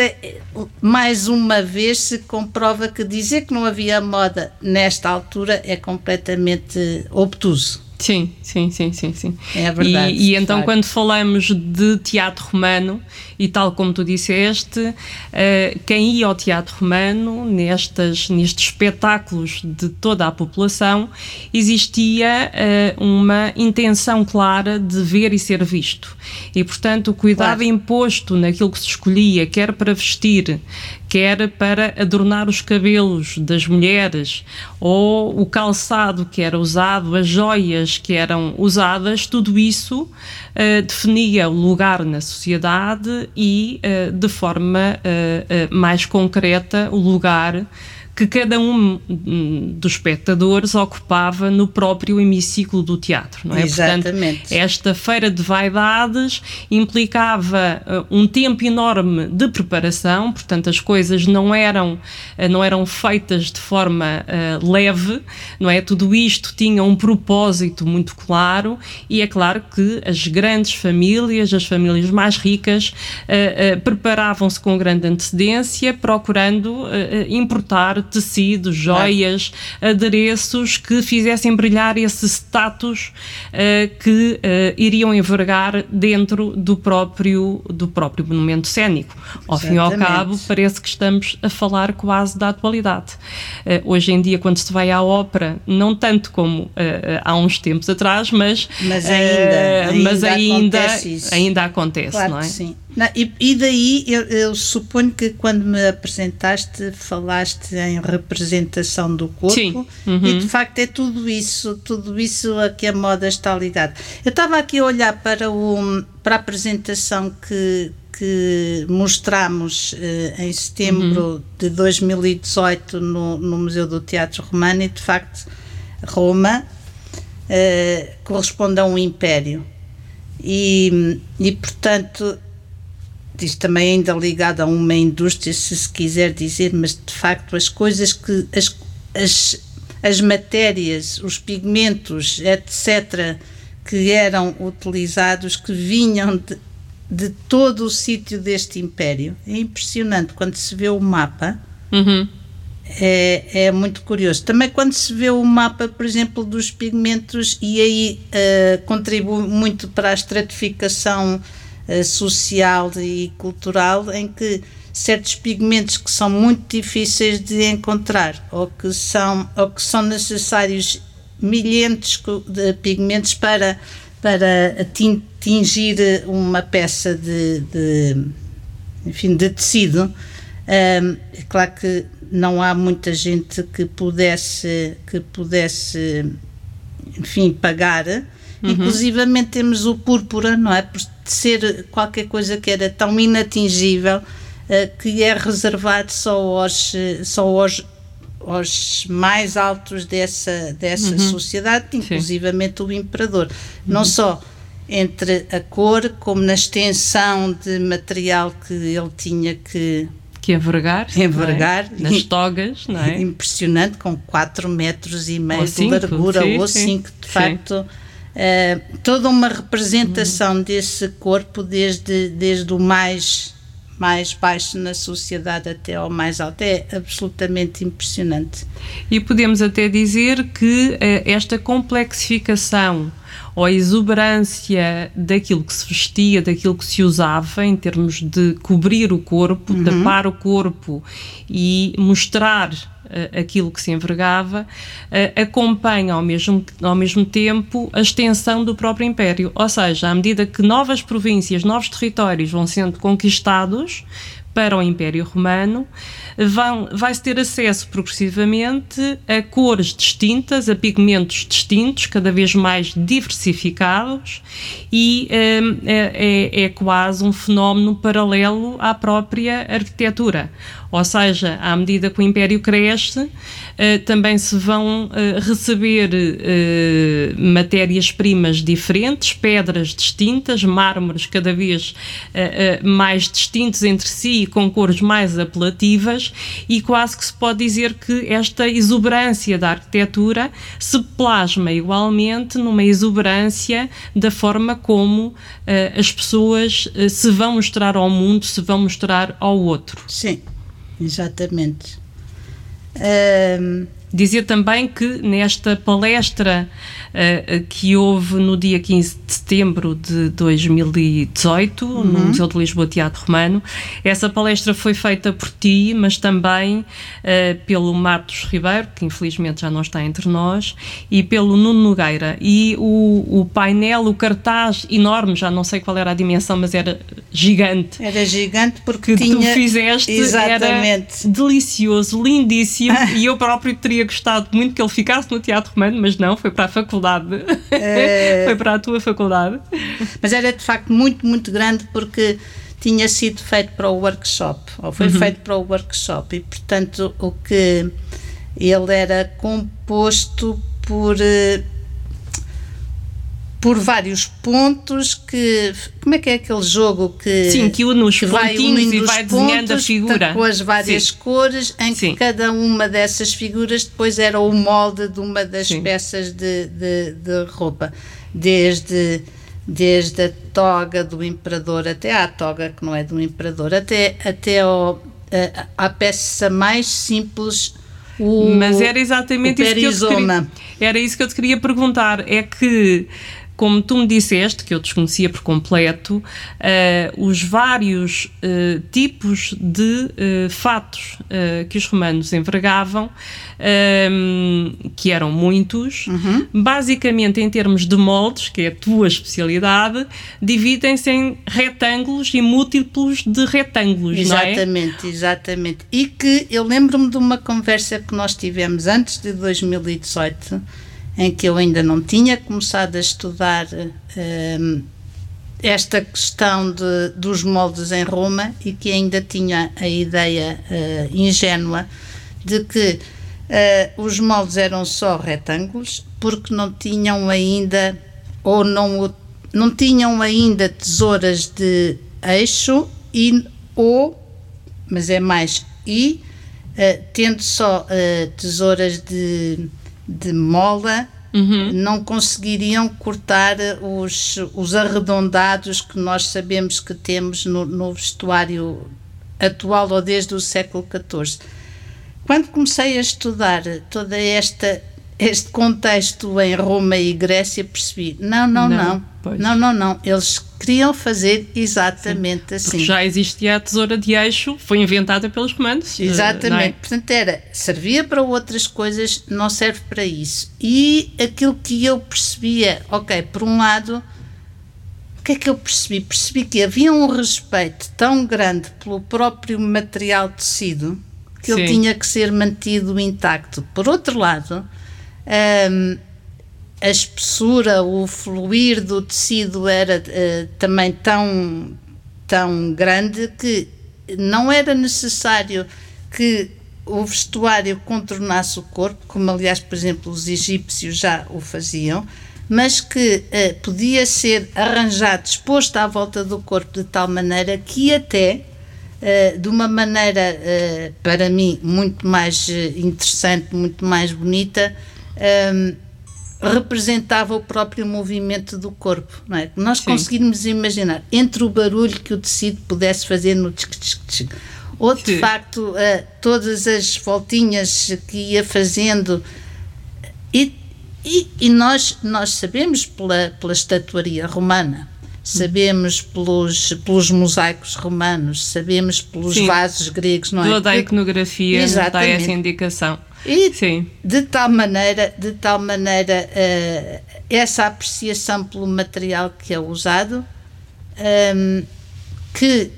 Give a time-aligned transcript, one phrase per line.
[0.55, 0.67] hum.
[0.81, 7.05] mais uma vez se comprova que dizer que não havia moda nesta altura é completamente
[7.11, 7.90] obtuso.
[8.01, 9.37] Sim, sim, sim, sim, sim.
[9.55, 10.13] É verdade.
[10.15, 12.99] E, e então, quando falamos de teatro romano,
[13.41, 19.89] e tal como tu disseste, uh, quem ia ao teatro romano, nestas, nestes espetáculos de
[19.89, 21.09] toda a população,
[21.51, 22.51] existia
[22.97, 26.15] uh, uma intenção clara de ver e ser visto.
[26.55, 27.63] E, portanto, o cuidado claro.
[27.63, 30.59] imposto naquilo que se escolhia, quer para vestir,
[31.09, 34.45] quer para adornar os cabelos das mulheres,
[34.79, 41.49] ou o calçado que era usado, as joias que eram usadas, tudo isso uh, definia
[41.49, 47.65] o lugar na sociedade e, uh, de forma uh, mais concreta, o lugar
[48.21, 53.63] que cada um dos espectadores ocupava no próprio hemiciclo do teatro, não é?
[53.63, 54.41] Exatamente.
[54.41, 61.25] Portanto, esta feira de vaidades implicava uh, um tempo enorme de preparação, portanto as coisas
[61.25, 65.21] não eram uh, não eram feitas de forma uh, leve,
[65.59, 65.81] não é?
[65.81, 68.77] Tudo isto tinha um propósito muito claro
[69.09, 72.93] e é claro que as grandes famílias, as famílias mais ricas,
[73.83, 76.85] preparavam-se com grande antecedência, procurando
[77.27, 79.51] importar tecidos, joias,
[79.81, 83.11] adereços que fizessem brilhar esse status
[83.47, 89.15] uh, que uh, iriam envergar dentro do próprio, do próprio monumento cénico.
[89.47, 89.67] Ao Exatamente.
[89.67, 93.13] fim e ao cabo, parece que estamos a falar quase da atualidade.
[93.65, 96.69] Uh, hoje em dia, quando se vai à ópera, não tanto como
[97.23, 102.39] há uns tempos atrás, mas, mas ainda, ainda, mas ainda, acontece, ainda acontece claro não
[102.39, 102.43] é?
[102.43, 102.75] sim.
[102.95, 109.29] Não, e, e, daí eu, eu, suponho que quando me apresentaste falaste em representação do
[109.29, 109.87] corpo Sim.
[110.05, 110.25] Uhum.
[110.25, 113.93] e de facto é tudo isso, tudo isso a que a moda está ligada.
[114.25, 120.51] Eu estava aqui a olhar para, o, para a apresentação que, que mostramos eh, em
[120.51, 121.43] setembro uhum.
[121.57, 125.49] de 2018 no, no Museu do Teatro Romano e de facto
[126.05, 126.65] Roma
[127.47, 129.65] eh, corresponde a um império.
[130.43, 132.37] E, e portanto
[133.45, 137.69] isto também ainda ligado a uma indústria, se se quiser dizer, mas de facto as
[137.69, 138.75] coisas que as,
[139.13, 139.61] as,
[140.01, 143.37] as matérias, os pigmentos, etc.,
[143.85, 146.57] que eram utilizados, que vinham de,
[147.09, 149.35] de todo o sítio deste império.
[149.45, 151.59] É impressionante quando se vê o mapa.
[151.91, 152.27] Uhum.
[152.99, 154.43] É, é muito curioso.
[154.43, 159.87] Também quando se vê o mapa, por exemplo, dos pigmentos, e aí uh, contribui muito
[159.87, 161.41] para a estratificação
[162.03, 164.61] social e cultural, em que
[164.93, 171.01] certos pigmentos que são muito difíceis de encontrar ou que são, ou que são necessários
[171.39, 173.79] milhentos de pigmentos para,
[174.21, 174.85] para
[175.39, 178.25] tingir uma peça de, de
[179.05, 180.13] enfim, de tecido.
[180.67, 186.25] Um, é claro que não há muita gente que pudesse, que pudesse
[187.17, 188.07] enfim, pagar.
[188.07, 188.69] Uhum.
[188.69, 190.87] Inclusivamente temos o púrpura, não é?
[191.31, 197.47] Por ser qualquer coisa que era tão inatingível uh, que é reservado só aos, só
[197.47, 197.85] aos,
[198.41, 201.19] aos mais altos dessa, dessa uhum.
[201.19, 202.83] sociedade, inclusivamente Sim.
[202.83, 203.45] o imperador.
[203.47, 203.93] Uhum.
[203.93, 204.41] Não só
[204.89, 210.09] entre a cor, como na extensão de material que ele tinha que
[210.41, 212.01] que envergar, envergar é?
[212.01, 213.21] nas togas, não é?
[213.21, 217.31] Impressionante, com 4 metros e meio de largura, sim, ou 5, de sim.
[217.31, 217.85] facto.
[218.35, 220.63] Uh, toda uma representação uhum.
[220.63, 223.53] desse corpo, desde, desde o mais,
[223.99, 228.65] mais baixo na sociedade até ao mais alto, é absolutamente impressionante.
[229.09, 233.11] E podemos até dizer que uh, esta complexificação
[233.53, 239.11] ou a exuberância daquilo que se vestia, daquilo que se usava em termos de cobrir
[239.11, 239.83] o corpo, uhum.
[239.83, 241.03] tapar o corpo
[241.49, 242.71] e mostrar
[243.37, 244.67] aquilo que se envergava,
[245.35, 249.51] acompanha ao mesmo, ao mesmo tempo a extensão do próprio império.
[249.53, 254.03] Ou seja, à medida que novas províncias, novos territórios vão sendo conquistados
[254.53, 255.87] para o Império Romano,
[256.91, 264.41] vai-se ter acesso progressivamente a cores distintas, a pigmentos distintos, cada vez mais diversificados,
[264.91, 270.51] e hum, é, é, é quase um fenómeno paralelo à própria arquitetura.
[270.91, 273.29] Ou seja, à medida que o Império cresce,
[273.77, 281.95] eh, também se vão eh, receber eh, matérias-primas diferentes, pedras distintas, mármores cada vez
[282.83, 286.33] mais distintos entre si, com cores mais apelativas,
[286.67, 292.83] e quase que se pode dizer que esta exuberância da arquitetura se plasma igualmente numa
[292.83, 295.33] exuberância da forma como
[295.97, 300.01] as pessoas se vão mostrar ao mundo, se vão mostrar ao outro.
[300.07, 300.41] Sim.
[300.99, 301.99] Exatamente.
[303.59, 306.69] Um, Dizia também que nesta palestra
[307.11, 312.03] uh, que houve no dia 15 de setembro de 2018, uhum.
[312.03, 313.63] no Museu de Lisboa Teatro Romano,
[314.03, 316.85] essa palestra foi feita por ti, mas também uh,
[317.65, 320.75] pelo Martos Ribeiro, que infelizmente já não está entre nós,
[321.09, 322.37] e pelo Nuno Nogueira.
[322.41, 326.73] E o, o painel, o cartaz enorme, já não sei qual era a dimensão, mas
[326.73, 326.99] era
[327.31, 328.03] gigante.
[328.03, 329.35] Era gigante porque que tinha...
[329.35, 331.23] tu fizeste Exatamente.
[331.23, 335.71] era delicioso, lindíssimo, e eu próprio teria teria gostado muito que ele ficasse no Teatro
[335.73, 337.43] Romano, mas não, foi para a faculdade.
[337.71, 338.43] É...
[338.45, 339.59] foi para a tua faculdade.
[340.21, 342.37] Mas era de facto muito, muito grande porque
[342.79, 345.19] tinha sido feito para o workshop, ou foi uhum.
[345.19, 347.91] feito para o workshop, e portanto o que
[348.57, 351.63] ele era composto por eh,
[353.61, 358.19] por vários pontos que como é que é aquele jogo que sim que une os
[358.19, 361.15] que vai e vai desenhando a figura com as várias sim.
[361.19, 362.13] cores em sim.
[362.13, 365.83] que cada uma dessas figuras depois era o molde de uma das sim.
[365.83, 367.93] peças de, de, de, roupa
[368.33, 369.21] desde
[369.67, 374.61] desde a toga do imperador até à toga que não é do imperador até até
[374.61, 377.75] ao, a, a peça mais simples
[378.19, 380.47] o, mas era exatamente isso que eu te queria,
[380.79, 383.07] era isso que eu te queria perguntar é que
[383.55, 390.05] como tu me disseste, que eu desconhecia por completo, uh, os vários uh, tipos de
[390.05, 391.19] uh, fatos
[391.69, 393.09] que os romanos envergavam,
[394.95, 396.47] que eram muitos, uhum.
[396.53, 400.05] basicamente em termos de moldes, que é a tua especialidade,
[400.41, 405.13] dividem-se em retângulos e múltiplos de retângulos, exatamente, não é?
[405.13, 410.61] Exatamente, E que eu lembro-me de uma conversa que nós tivemos antes de 2018
[411.17, 414.83] em que eu ainda não tinha começado a estudar um,
[415.61, 421.87] esta questão de, dos moldes em Roma e que ainda tinha a ideia uh, ingênua
[422.43, 422.99] de que
[423.97, 427.97] uh, os moldes eram só retângulos porque não tinham ainda
[428.43, 429.13] ou não,
[429.53, 433.45] não tinham ainda tesouras de eixo e
[433.75, 434.17] ou
[434.89, 436.23] mas é mais e
[436.73, 437.85] uh, tendo só
[438.35, 439.69] tesouras de
[440.11, 441.71] de mola uhum.
[441.73, 448.87] não conseguiriam cortar os, os arredondados que nós sabemos que temos no, no vestuário
[449.39, 451.39] atual ou desde o século XIV.
[452.25, 454.81] Quando comecei a estudar toda esta
[455.21, 460.39] este contexto em Roma e Grécia percebi, não, não, não, não, não, não, não, eles
[460.59, 462.69] queriam fazer exatamente Sim, assim.
[462.71, 465.99] Porque já existia a tesoura de eixo, foi inventada pelos romanos.
[465.99, 466.71] Eh, exatamente, é?
[466.71, 470.51] portanto era, servia para outras coisas, não serve para isso.
[470.59, 474.01] E aquilo que eu percebia, ok, por um lado,
[475.19, 476.01] o que é que eu percebi?
[476.01, 480.99] Percebi que havia um respeito tão grande pelo próprio material tecido
[481.43, 481.59] que Sim.
[481.59, 483.61] ele tinha que ser mantido intacto.
[483.73, 484.67] Por outro lado,
[485.27, 485.97] um,
[486.81, 491.77] a espessura, o fluir do tecido era uh, também tão,
[492.27, 493.67] tão grande que
[494.17, 495.65] não era necessário
[496.09, 496.49] que
[496.85, 502.05] o vestuário contornasse o corpo, como aliás, por exemplo, os egípcios já o faziam,
[502.49, 507.93] mas que uh, podia ser arranjado, exposto à volta do corpo de tal maneira que
[507.93, 508.41] até
[509.01, 514.75] uh, de uma maneira, uh, para mim, muito mais interessante, muito mais bonita,
[515.53, 515.75] um,
[516.41, 519.51] representava o próprio movimento do corpo, não é?
[519.55, 519.85] Nós Sim.
[519.85, 524.35] conseguimos imaginar entre o barulho que o tecido pudesse fazer no tchic, tchic, tchic,
[524.79, 525.19] ou de Sim.
[525.19, 529.23] facto uh, todas as voltinhas que ia fazendo
[530.33, 530.55] e,
[531.05, 534.89] e, e, nós, nós sabemos pela, pela estatuaria romana
[535.23, 539.45] sabemos pelos, pelos mosaicos romanos, sabemos pelos Sim.
[539.45, 540.49] vasos gregos, não é?
[540.49, 542.99] Toda a iconografia dá essa indicação.
[543.25, 543.89] E Sim.
[544.03, 550.25] de tal maneira, de tal maneira uh, essa apreciação pelo material que é usado,
[551.35, 551.63] um,
[552.33, 552.71] que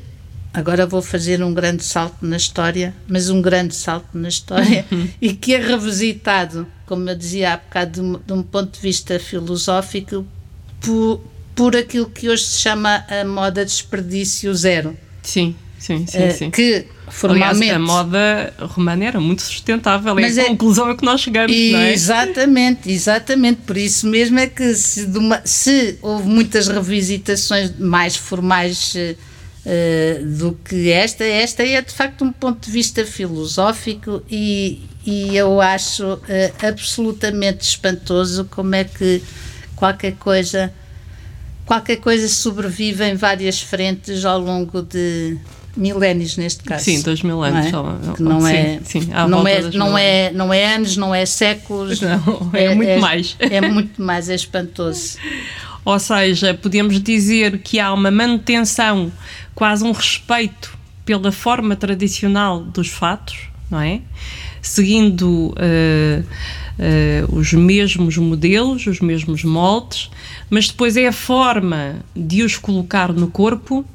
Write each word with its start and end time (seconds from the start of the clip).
agora 0.54 0.86
vou 0.86 1.02
fazer 1.02 1.42
um 1.44 1.54
grande 1.54 1.84
salto 1.84 2.18
na 2.26 2.38
história, 2.38 2.94
mas 3.08 3.30
um 3.30 3.42
grande 3.42 3.76
salto 3.76 4.10
na 4.18 4.28
história, 4.28 4.86
e 5.22 5.34
que 5.34 5.56
é 5.56 5.60
revisitado, 5.60 6.68
como 6.86 7.10
eu 7.10 7.16
dizia 7.16 7.54
há 7.54 7.58
bocado, 7.58 7.92
de 7.92 8.02
um, 8.02 8.20
de 8.20 8.34
um 8.34 8.44
ponto 8.44 8.74
de 8.74 8.80
vista 8.80 9.20
filosófico, 9.20 10.26
por, 10.82 11.22
por 11.56 11.76
aquilo 11.76 12.10
que 12.10 12.30
hoje 12.30 12.44
se 12.44 12.60
chama 12.60 13.06
a 13.08 13.26
moda 13.26 13.66
desperdício 13.66 14.54
zero. 14.54 14.98
Sim, 15.24 15.56
sim, 15.80 16.06
sim. 16.06 16.28
Uh, 16.28 16.34
sim. 16.34 16.52
Que 16.52 16.86
formalmente. 17.14 17.72
Aliás, 17.72 17.76
a 17.76 17.80
moda 17.80 18.54
romana 18.60 19.06
era 19.06 19.20
muito 19.20 19.44
sustentável, 19.44 20.18
é 20.18 20.26
a 20.26 20.46
conclusão 20.48 20.90
a 20.90 20.98
que 20.98 21.06
nós 21.06 21.22
chegamos, 21.22 21.56
e, 21.56 21.72
não 21.72 21.80
é? 21.80 21.94
Exatamente, 21.94 22.92
exatamente. 22.92 23.62
Por 23.62 23.78
isso 23.78 24.08
mesmo 24.08 24.40
é 24.40 24.48
que 24.48 24.74
se, 24.74 25.06
uma, 25.06 25.42
se 25.46 25.98
houve 26.02 26.28
muitas 26.28 26.68
revisitações 26.68 27.78
mais 27.78 28.16
formais. 28.16 28.96
Uh, 28.96 30.26
do 30.26 30.60
que 30.62 30.92
esta, 30.92 31.24
esta 31.24 31.64
é 31.64 31.82
de 31.82 31.94
facto 31.94 32.26
um 32.26 32.34
ponto 32.34 32.66
de 32.66 32.70
vista 32.70 33.06
filosófico 33.06 34.22
e, 34.30 34.82
e 35.06 35.38
eu 35.38 35.62
acho 35.62 36.16
uh, 36.16 36.20
absolutamente 36.68 37.66
espantoso 37.66 38.44
como 38.52 38.76
é 38.76 38.84
que 38.84 39.24
qualquer 39.74 40.16
coisa 40.16 40.70
qualquer 41.66 41.96
coisa 41.96 42.28
sobrevive 42.28 43.06
em 43.06 43.16
várias 43.16 43.62
frentes 43.62 44.26
ao 44.26 44.38
longo 44.38 44.82
de 44.82 45.38
milénios 45.76 46.38
neste 46.38 46.64
caso. 46.64 46.84
Sim, 46.84 47.02
dois 47.02 47.22
mil 47.22 47.42
anos. 47.42 47.72
Não 47.72 47.88
é, 47.88 48.14
que 48.16 48.24
não, 48.24 48.48
é, 48.48 48.80
não, 49.28 49.48
é, 49.48 49.62
não, 49.72 49.98
é, 49.98 50.32
não 50.32 50.54
é 50.54 50.76
anos, 50.76 50.98
não 50.98 51.16
é 51.16 51.26
séculos. 51.26 52.00
Não, 52.02 52.52
é, 52.54 52.66
é 52.66 52.76
muito 52.76 52.90
é, 52.90 53.00
mais. 53.00 53.36
É 53.40 53.62
muito 53.62 54.02
mais, 54.02 54.30
é 54.30 54.36
espantoso. 54.36 55.18
Ou 55.86 56.00
seja, 56.00 56.54
podemos 56.54 57.02
dizer 57.02 57.60
que 57.60 57.80
há 57.80 57.92
uma 57.94 58.10
manutenção, 58.10 59.12
quase 59.54 59.84
um 59.84 59.92
respeito 59.92 60.78
pela 61.06 61.32
forma 61.32 61.76
tradicional 61.76 62.62
dos 62.62 62.88
fatos, 62.88 63.50
não 63.70 63.82
é? 63.82 64.00
Seguindo 64.62 65.50
uh, 65.50 66.24
uh, 66.80 67.36
os 67.36 67.52
mesmos 67.52 68.16
modelos, 68.18 68.88
os 68.88 69.02
mesmos 69.02 69.44
moldes, 69.44 70.10
mas 70.50 70.70
depois 70.70 70.96
é 70.96 71.08
a 71.08 71.12
forma 71.12 71.98
de 72.16 72.44
os 72.44 72.58
colocar 72.58 73.12
no 73.12 73.28
corpo 73.28 73.86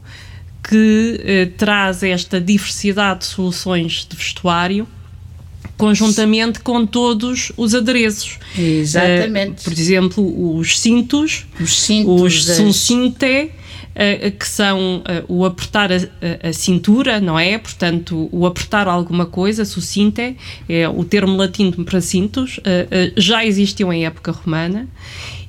que 0.68 1.20
eh, 1.24 1.48
traz 1.56 2.02
esta 2.02 2.40
diversidade 2.40 3.20
de 3.20 3.26
soluções 3.26 4.06
de 4.08 4.16
vestuário 4.16 4.86
conjuntamente 5.78 6.58
com 6.60 6.84
todos 6.84 7.52
os 7.56 7.74
adereços. 7.74 8.38
Exatamente. 8.58 9.60
Uh, 9.60 9.64
por 9.64 9.72
exemplo, 9.72 10.56
os 10.58 10.78
cintos, 10.78 11.46
os 11.60 11.80
cintos, 11.80 12.20
os 12.20 12.48
uh, 12.48 12.54
que 14.38 14.46
são 14.46 15.02
o 15.26 15.44
apertar 15.44 15.90
a, 15.92 16.48
a, 16.48 16.52
cintura, 16.52 17.20
não 17.20 17.38
é? 17.38 17.58
Portanto, 17.58 18.28
o 18.30 18.46
apertar 18.46 18.86
alguma 18.86 19.26
coisa, 19.26 19.64
sucinte, 19.64 20.36
é 20.68 20.88
o 20.88 21.04
termo 21.04 21.36
latino 21.36 21.84
para 21.84 22.00
cintos, 22.00 22.60
já 23.16 23.44
existiu 23.44 23.92
em 23.92 24.06
época 24.06 24.30
romana 24.30 24.88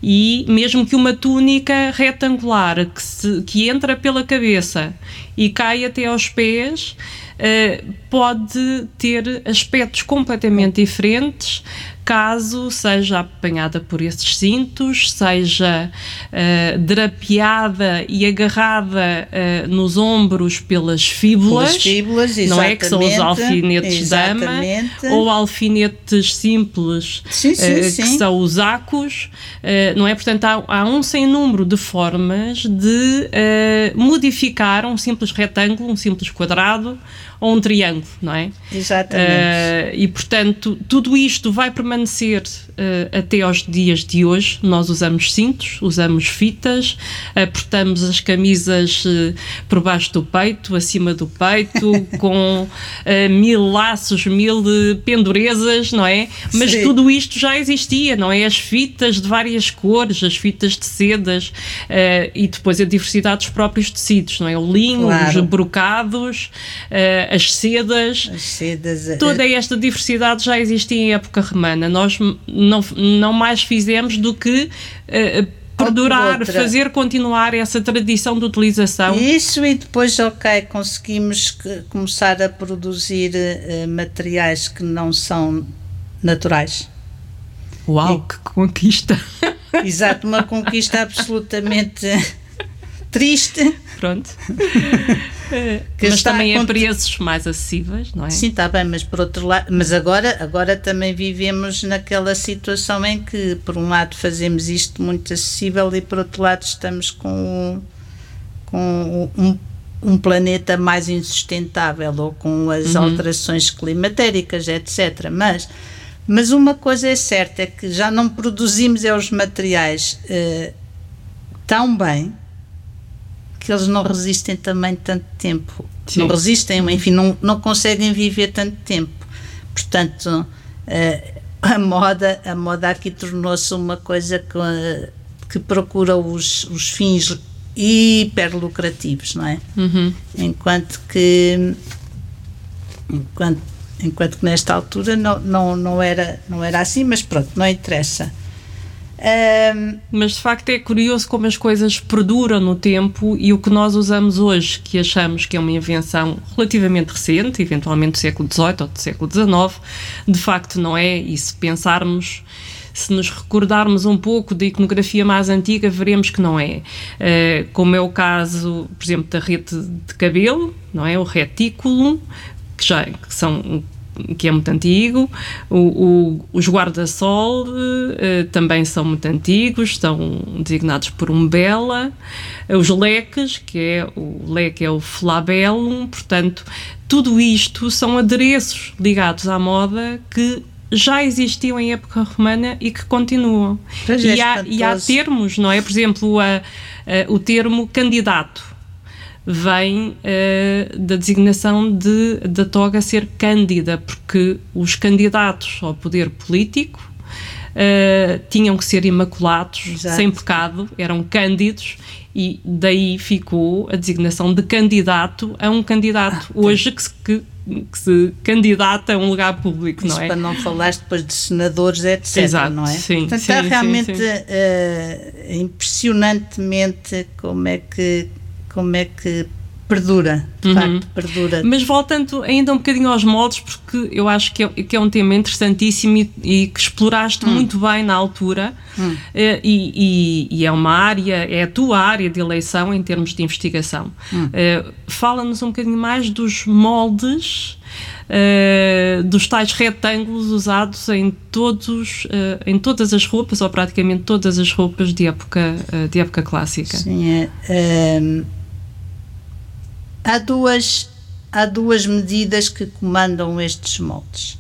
e 0.02 0.46
mesmo 0.48 0.86
que 0.86 0.96
uma 0.96 1.14
túnica 1.14 1.92
retangular 1.92 2.86
que, 2.86 3.02
se, 3.02 3.44
que 3.44 3.70
entra 3.70 3.96
pela 3.96 4.24
cabeça 4.24 4.94
e 5.36 5.50
cai 5.50 5.84
até 5.84 6.06
aos 6.06 6.30
pés 6.30 6.96
uh, 7.36 7.94
pode 8.10 8.88
ter 8.98 9.42
aspectos 9.46 10.02
completamente 10.04 10.82
diferentes 10.82 11.64
caso 12.10 12.72
seja 12.72 13.20
apanhada 13.20 13.80
por 13.80 14.02
esses 14.02 14.36
cintos, 14.36 15.12
seja 15.12 15.92
uh, 16.34 16.80
drapeada 16.80 18.04
e 18.10 18.26
agarrada 18.26 19.30
uh, 19.30 19.68
nos 19.68 19.96
ombros 19.96 20.60
pelas 20.60 21.08
fíbulas, 21.08 21.70
pelas 21.70 21.84
fíbulas 21.84 22.38
não 22.48 22.60
é? 22.60 22.76
Que 22.76 22.88
são 22.88 23.00
os 23.00 23.20
alfinetes 23.20 24.10
dama, 24.10 24.60
ou 25.12 25.30
alfinetes 25.30 26.36
simples, 26.36 27.22
sim, 27.30 27.54
sim, 27.54 27.80
uh, 27.80 27.84
sim. 27.84 28.02
que 28.02 28.10
são 28.18 28.40
os 28.40 28.58
acos, 28.58 29.30
não 29.96 30.08
é? 30.08 30.16
Portanto, 30.16 30.46
há, 30.46 30.64
há, 30.68 30.86
um 30.86 31.04
sem 31.04 31.28
número 31.28 31.64
de 31.64 31.78
formas 31.78 32.66
de 32.66 33.30
modificar 33.94 34.84
um 34.84 34.98
simples 34.98 35.30
retângulo, 35.32 35.92
um 35.92 35.96
simples 35.96 36.32
quadrado 36.32 36.98
ou 37.40 37.56
um 37.56 37.62
triângulo, 37.62 38.06
não 38.22 38.34
é? 38.34 38.52
Exatamente. 38.72 39.30
Uh, 39.30 39.96
e 39.96 40.08
portanto, 40.08 40.78
tudo 40.88 41.16
isto 41.16 41.52
vai 41.52 41.72
permanecer 41.72 42.44
até 43.12 43.42
aos 43.42 43.64
dias 43.68 44.04
de 44.04 44.26
hoje. 44.26 44.60
Nós 44.62 44.90
usamos 44.90 45.34
cintos, 45.34 45.78
usamos 45.82 46.28
fitas, 46.28 46.98
apertamos 47.36 48.04
as 48.04 48.20
camisas 48.20 49.04
uh, 49.06 49.34
por 49.68 49.82
baixo 49.82 50.14
do 50.14 50.24
peito, 50.24 50.76
acima 50.76 51.14
do 51.14 51.28
peito, 51.28 52.08
com 52.18 52.68
mil 53.30 53.72
laços, 53.72 54.26
mil 54.26 54.64
pendurezas, 55.04 55.92
não 55.92 56.06
é? 56.06 56.28
Mas 56.54 56.72
Sim. 56.72 56.84
tudo 56.84 57.10
isto 57.10 57.40
já 57.40 57.58
existia, 57.58 58.16
não 58.16 58.32
é? 58.32 58.46
As 58.46 58.58
fitas 58.58 59.22
de 59.22 59.28
várias 59.28 59.70
cores, 59.70 60.24
as 60.24 60.36
fitas 60.36 60.78
de 60.78 60.86
sedas 60.86 61.52
e 62.36 62.48
depois 62.48 62.80
a 62.80 62.86
diversidade 62.86 63.46
dos 63.46 63.50
próprios 63.50 63.90
tecidos, 63.90 64.40
não 64.40 64.48
é? 64.48 64.58
O 64.58 64.72
linho, 64.72 65.04
claro. 65.04 65.40
os 65.40 65.46
brocados 65.46 66.50
as 67.30 67.54
sedas, 67.54 68.30
as 68.34 68.42
sedas 68.42 69.18
toda 69.18 69.48
esta 69.48 69.78
diversidade 69.78 70.44
já 70.44 70.60
existia 70.60 70.98
em 70.98 71.14
época 71.14 71.42
romana. 71.42 71.90
Nós 71.90 72.18
não, 72.70 72.84
não 72.96 73.34
mais 73.34 73.64
fizemos 73.64 74.18
do 74.18 74.34
que 74.34 74.70
uh, 75.08 75.60
perdurar, 75.76 76.46
fazer 76.46 76.90
continuar 76.92 77.54
essa 77.54 77.82
tradição 77.82 78.38
de 78.38 78.46
utilização. 78.46 79.16
Isso 79.16 79.66
e 79.66 79.76
depois, 79.76 80.18
ok, 80.20 80.64
conseguimos 80.64 81.52
que, 81.52 81.84
começar 81.90 82.42
a 82.42 82.50
produzir 82.50 83.32
uh, 83.34 83.88
materiais 83.88 84.68
que 84.68 84.84
não 84.84 85.12
são 85.14 85.66
naturais. 86.22 86.90
Uau, 87.88 88.26
e, 88.26 88.34
que 88.34 88.40
conquista! 88.40 89.20
Exato, 89.84 90.28
uma 90.28 90.44
conquista 90.44 91.02
absolutamente 91.02 92.08
triste. 93.10 93.76
Pronto. 94.00 94.30
Mas 96.02 96.24
também 96.24 96.58
a 96.58 96.66
preços 96.66 97.18
mais 97.18 97.48
acessíveis, 97.48 98.14
não 98.14 98.26
é? 98.26 98.30
Sim, 98.30 98.50
está 98.50 98.68
bem, 98.68 98.84
mas 98.84 99.04
por 99.04 99.20
outro 99.20 99.48
lado, 99.48 99.68
mas 99.72 99.92
agora, 99.92 100.38
agora 100.40 100.76
também 100.76 101.14
vivemos 101.14 101.84
naquela 101.84 102.36
situação 102.36 103.04
em 103.06 103.24
que, 103.24 103.56
por 103.66 103.78
um 103.78 103.90
lado, 103.90 104.16
fazemos 104.16 104.70
isto 104.70 105.02
muito 105.02 105.34
acessível 105.34 105.94
e, 105.96 106.02
por 106.02 106.20
outro 106.20 106.42
lado, 106.42 106.64
estamos 106.64 107.12
com, 107.12 107.82
com 108.66 109.32
um, 109.38 109.58
um 110.02 110.18
planeta 110.18 110.78
mais 110.78 111.10
insustentável 111.10 112.14
ou 112.18 112.34
com 112.34 112.70
as 112.70 112.96
uhum. 112.96 113.04
alterações 113.04 113.70
climatéricas, 113.70 114.68
etc. 114.68 115.30
Mas, 115.32 115.68
mas 116.28 116.52
uma 116.52 116.74
coisa 116.74 117.08
é 117.08 117.16
certa, 117.16 117.64
é 117.64 117.66
que 117.66 117.92
já 117.92 118.10
não 118.10 118.30
produzimos 118.30 119.04
é 119.04 119.16
os 119.16 119.32
materiais 119.32 120.20
uh, 120.26 120.74
tão 121.66 121.98
bem 121.98 122.34
que 123.60 123.72
eles 123.72 123.88
não 123.88 124.04
resistem 124.04 124.56
também 124.56 124.96
tanto 124.96 125.26
tempo. 125.38 125.86
Sim. 126.08 126.22
Não 126.22 126.28
resistem, 126.28 126.80
enfim, 126.92 127.12
não, 127.12 127.38
não 127.42 127.60
conseguem 127.60 128.14
viver 128.14 128.48
tanto 128.48 128.76
tempo. 128.78 129.12
Portanto, 129.74 130.46
uh, 130.88 131.40
a 131.62 131.78
moda, 131.78 132.42
a 132.46 132.56
moda 132.56 132.90
aqui 132.90 133.12
tornou-se 133.12 133.74
uma 133.74 133.98
coisa 133.98 134.40
que, 134.40 135.10
que 135.50 135.60
procura 135.60 136.16
os, 136.16 136.64
os 136.66 136.90
fins 136.90 137.38
hiper 137.76 138.56
lucrativos, 138.56 139.36
não 139.36 139.46
é? 139.46 139.60
Uhum. 139.78 140.14
Enquanto 140.38 141.00
que 141.08 141.76
enquanto, 143.10 143.62
enquanto 144.02 144.38
que 144.38 144.46
nesta 144.46 144.74
altura 144.74 145.16
não, 145.16 145.40
não, 145.40 145.76
não, 145.76 146.02
era, 146.02 146.40
não 146.48 146.64
era 146.64 146.80
assim, 146.80 147.04
mas 147.04 147.22
pronto, 147.22 147.50
não 147.56 147.68
interessa. 147.68 148.32
Um, 149.20 150.00
Mas 150.12 150.34
de 150.34 150.40
facto 150.40 150.70
é 150.70 150.80
curioso 150.80 151.28
como 151.28 151.46
as 151.46 151.58
coisas 151.58 152.00
perduram 152.00 152.60
no 152.60 152.76
tempo 152.76 153.36
e 153.38 153.52
o 153.52 153.58
que 153.58 153.70
nós 153.70 153.94
usamos 153.96 154.40
hoje, 154.40 154.80
que 154.80 154.98
achamos 154.98 155.46
que 155.46 155.58
é 155.58 155.60
uma 155.60 155.72
invenção 155.72 156.38
relativamente 156.56 157.10
recente, 157.10 157.62
eventualmente 157.62 158.14
do 158.14 158.18
século 158.18 158.48
XVIII 158.50 158.76
ou 158.80 158.88
do 158.88 159.00
século 159.00 159.30
XIX, 159.30 159.82
de 160.26 160.40
facto 160.40 160.80
não 160.80 160.96
é. 160.96 161.18
E 161.18 161.38
se 161.38 161.54
pensarmos 161.54 162.44
se 162.94 163.14
nos 163.14 163.30
recordarmos 163.30 164.06
um 164.06 164.18
pouco 164.18 164.56
da 164.56 164.66
iconografia 164.66 165.24
mais 165.24 165.50
antiga, 165.50 165.90
veremos 165.90 166.30
que 166.30 166.42
não 166.42 166.60
é. 166.60 166.82
Uh, 167.20 167.70
como 167.72 167.96
é 167.96 168.02
o 168.02 168.10
caso, 168.10 168.90
por 168.98 169.06
exemplo, 169.06 169.28
da 169.30 169.40
rede 169.40 169.82
de 170.08 170.14
cabelo, 170.16 170.74
não 170.94 171.06
é? 171.06 171.18
O 171.18 171.24
retículo, 171.24 172.22
que 172.78 172.86
já 172.88 173.04
que 173.06 173.34
são 173.34 173.84
que 174.38 174.48
é 174.48 174.52
muito 174.52 174.70
antigo. 174.70 175.30
O, 175.70 175.78
o, 175.78 176.46
os 176.54 176.68
guarda-sol 176.68 177.68
uh, 177.68 178.46
também 178.52 178.86
são 178.86 179.04
muito 179.06 179.26
antigos, 179.26 179.92
estão 179.92 180.42
designados 180.60 181.10
por 181.10 181.30
umbela. 181.30 182.12
Os 182.68 182.90
leques, 182.90 183.58
que 183.58 183.80
é 183.80 184.08
o 184.16 184.52
leque 184.52 184.84
é 184.84 184.92
o 184.92 185.00
flabellum, 185.00 186.08
portanto, 186.08 186.66
tudo 187.08 187.40
isto 187.40 187.90
são 187.90 188.18
adereços 188.18 188.94
ligados 189.00 189.48
à 189.48 189.58
moda 189.58 190.22
que 190.30 190.64
já 190.92 191.24
existiam 191.24 191.80
em 191.80 191.94
época 191.94 192.24
romana 192.24 192.78
e 192.80 192.92
que 192.92 193.06
continuam. 193.06 193.80
e, 194.08 194.42
há, 194.42 194.64
e 194.66 194.84
há 194.84 194.98
termos, 194.98 195.58
não 195.58 195.72
é? 195.72 195.82
Por 195.82 195.92
exemplo, 195.92 196.40
a, 196.40 196.58
a, 196.58 196.62
o 197.32 197.38
termo 197.38 197.88
candidato 197.88 198.64
vem 199.46 200.10
uh, 200.10 201.00
da 201.00 201.16
designação 201.16 201.92
de, 201.92 202.40
da 202.48 202.66
toga 202.66 203.02
ser 203.02 203.28
cândida, 203.38 203.98
porque 203.98 204.58
os 204.74 204.96
candidatos 204.96 205.80
ao 205.82 205.94
poder 205.94 206.30
político 206.30 207.02
uh, 207.70 208.40
tinham 208.50 208.78
que 208.78 208.86
ser 208.86 209.06
imaculados, 209.06 209.88
Exato. 209.88 210.16
sem 210.16 210.30
pecado, 210.30 210.90
eram 210.98 211.24
cândidos 211.24 211.98
e 212.36 212.60
daí 212.64 213.18
ficou 213.18 213.90
a 213.92 213.96
designação 213.96 214.54
de 214.54 214.62
candidato 214.62 215.56
a 215.58 215.70
um 215.70 215.82
candidato. 215.82 216.48
Ah, 216.52 216.60
Hoje 216.60 216.92
que 216.92 217.02
se, 217.02 217.10
que, 217.10 217.44
que 217.92 217.98
se 217.98 218.34
candidata 218.44 219.14
a 219.14 219.18
um 219.18 219.30
lugar 219.30 219.62
público, 219.62 220.06
Isso 220.06 220.16
não 220.16 220.24
é? 220.24 220.28
para 220.28 220.36
não 220.36 220.56
falar 220.56 220.92
depois 220.92 221.26
de 221.26 221.34
senadores, 221.34 222.04
etc, 222.04 222.38
Exato, 222.38 222.72
não 222.72 222.84
é? 222.84 222.92
Sim, 222.92 223.22
Portanto, 223.22 223.40
sim, 223.40 223.52
está 223.52 223.62
realmente 223.62 224.06
sim, 224.06 224.16
sim. 224.16 224.24
Uh, 224.24 225.62
impressionantemente 225.64 227.28
como 227.36 227.68
é 227.68 227.80
que 227.80 228.28
como 228.80 228.96
é 228.96 229.06
que 229.06 229.46
perdura, 229.90 230.48
de 230.62 230.68
uhum. 230.68 230.74
facto, 230.76 231.08
perdura. 231.16 231.62
Mas 231.66 231.82
voltando 231.82 232.44
ainda 232.44 232.72
um 232.72 232.78
bocadinho 232.78 233.10
aos 233.10 233.24
moldes, 233.24 233.60
porque 233.60 234.08
eu 234.12 234.30
acho 234.30 234.54
que 234.54 234.64
é, 234.64 234.68
que 234.68 234.96
é 234.96 235.00
um 235.00 235.10
tema 235.10 235.34
interessantíssimo 235.34 236.16
e, 236.16 236.32
e 236.44 236.68
que 236.68 236.80
exploraste 236.80 237.44
hum. 237.44 237.50
muito 237.50 237.80
bem 237.80 238.04
na 238.04 238.14
altura, 238.14 238.74
hum. 238.98 239.18
Eh, 239.34 239.60
e, 239.64 240.48
e, 240.52 240.60
e, 240.60 240.66
é 240.66 240.72
uma 240.72 240.92
área, 240.92 241.38
é 241.38 241.64
a 241.64 241.68
tua 241.68 241.98
área 241.98 242.30
de 242.30 242.40
eleição 242.40 242.94
em 242.94 243.02
termos 243.02 243.34
de 243.34 243.42
investigação. 243.42 244.12
Hum. 244.32 244.46
Uh, 244.46 244.94
Fala-nos 245.08 245.64
um 245.64 245.68
bocadinho 245.68 245.98
mais 245.98 246.30
dos 246.30 246.66
moldes. 246.66 247.78
Uh, 248.30 249.24
dos 249.24 249.48
tais 249.48 249.72
retângulos 249.72 250.52
usados 250.52 251.10
em 251.10 251.32
todos 251.50 252.26
uh, 252.26 252.62
em 252.64 252.78
todas 252.78 253.12
as 253.12 253.26
roupas 253.26 253.60
ou 253.60 253.68
praticamente 253.72 254.22
todas 254.22 254.60
as 254.60 254.72
roupas 254.72 255.12
de 255.12 255.26
época 255.26 255.76
de 256.12 256.20
época 256.20 256.44
clássica 256.44 256.96
sim 256.96 257.28
é, 257.28 257.50
há 260.24 260.38
duas, 260.38 261.10
há 261.52 261.66
duas 261.66 262.06
medidas 262.06 262.70
que 262.70 262.86
comandam 262.86 263.60
estes 263.60 264.00
moldes, 264.00 264.58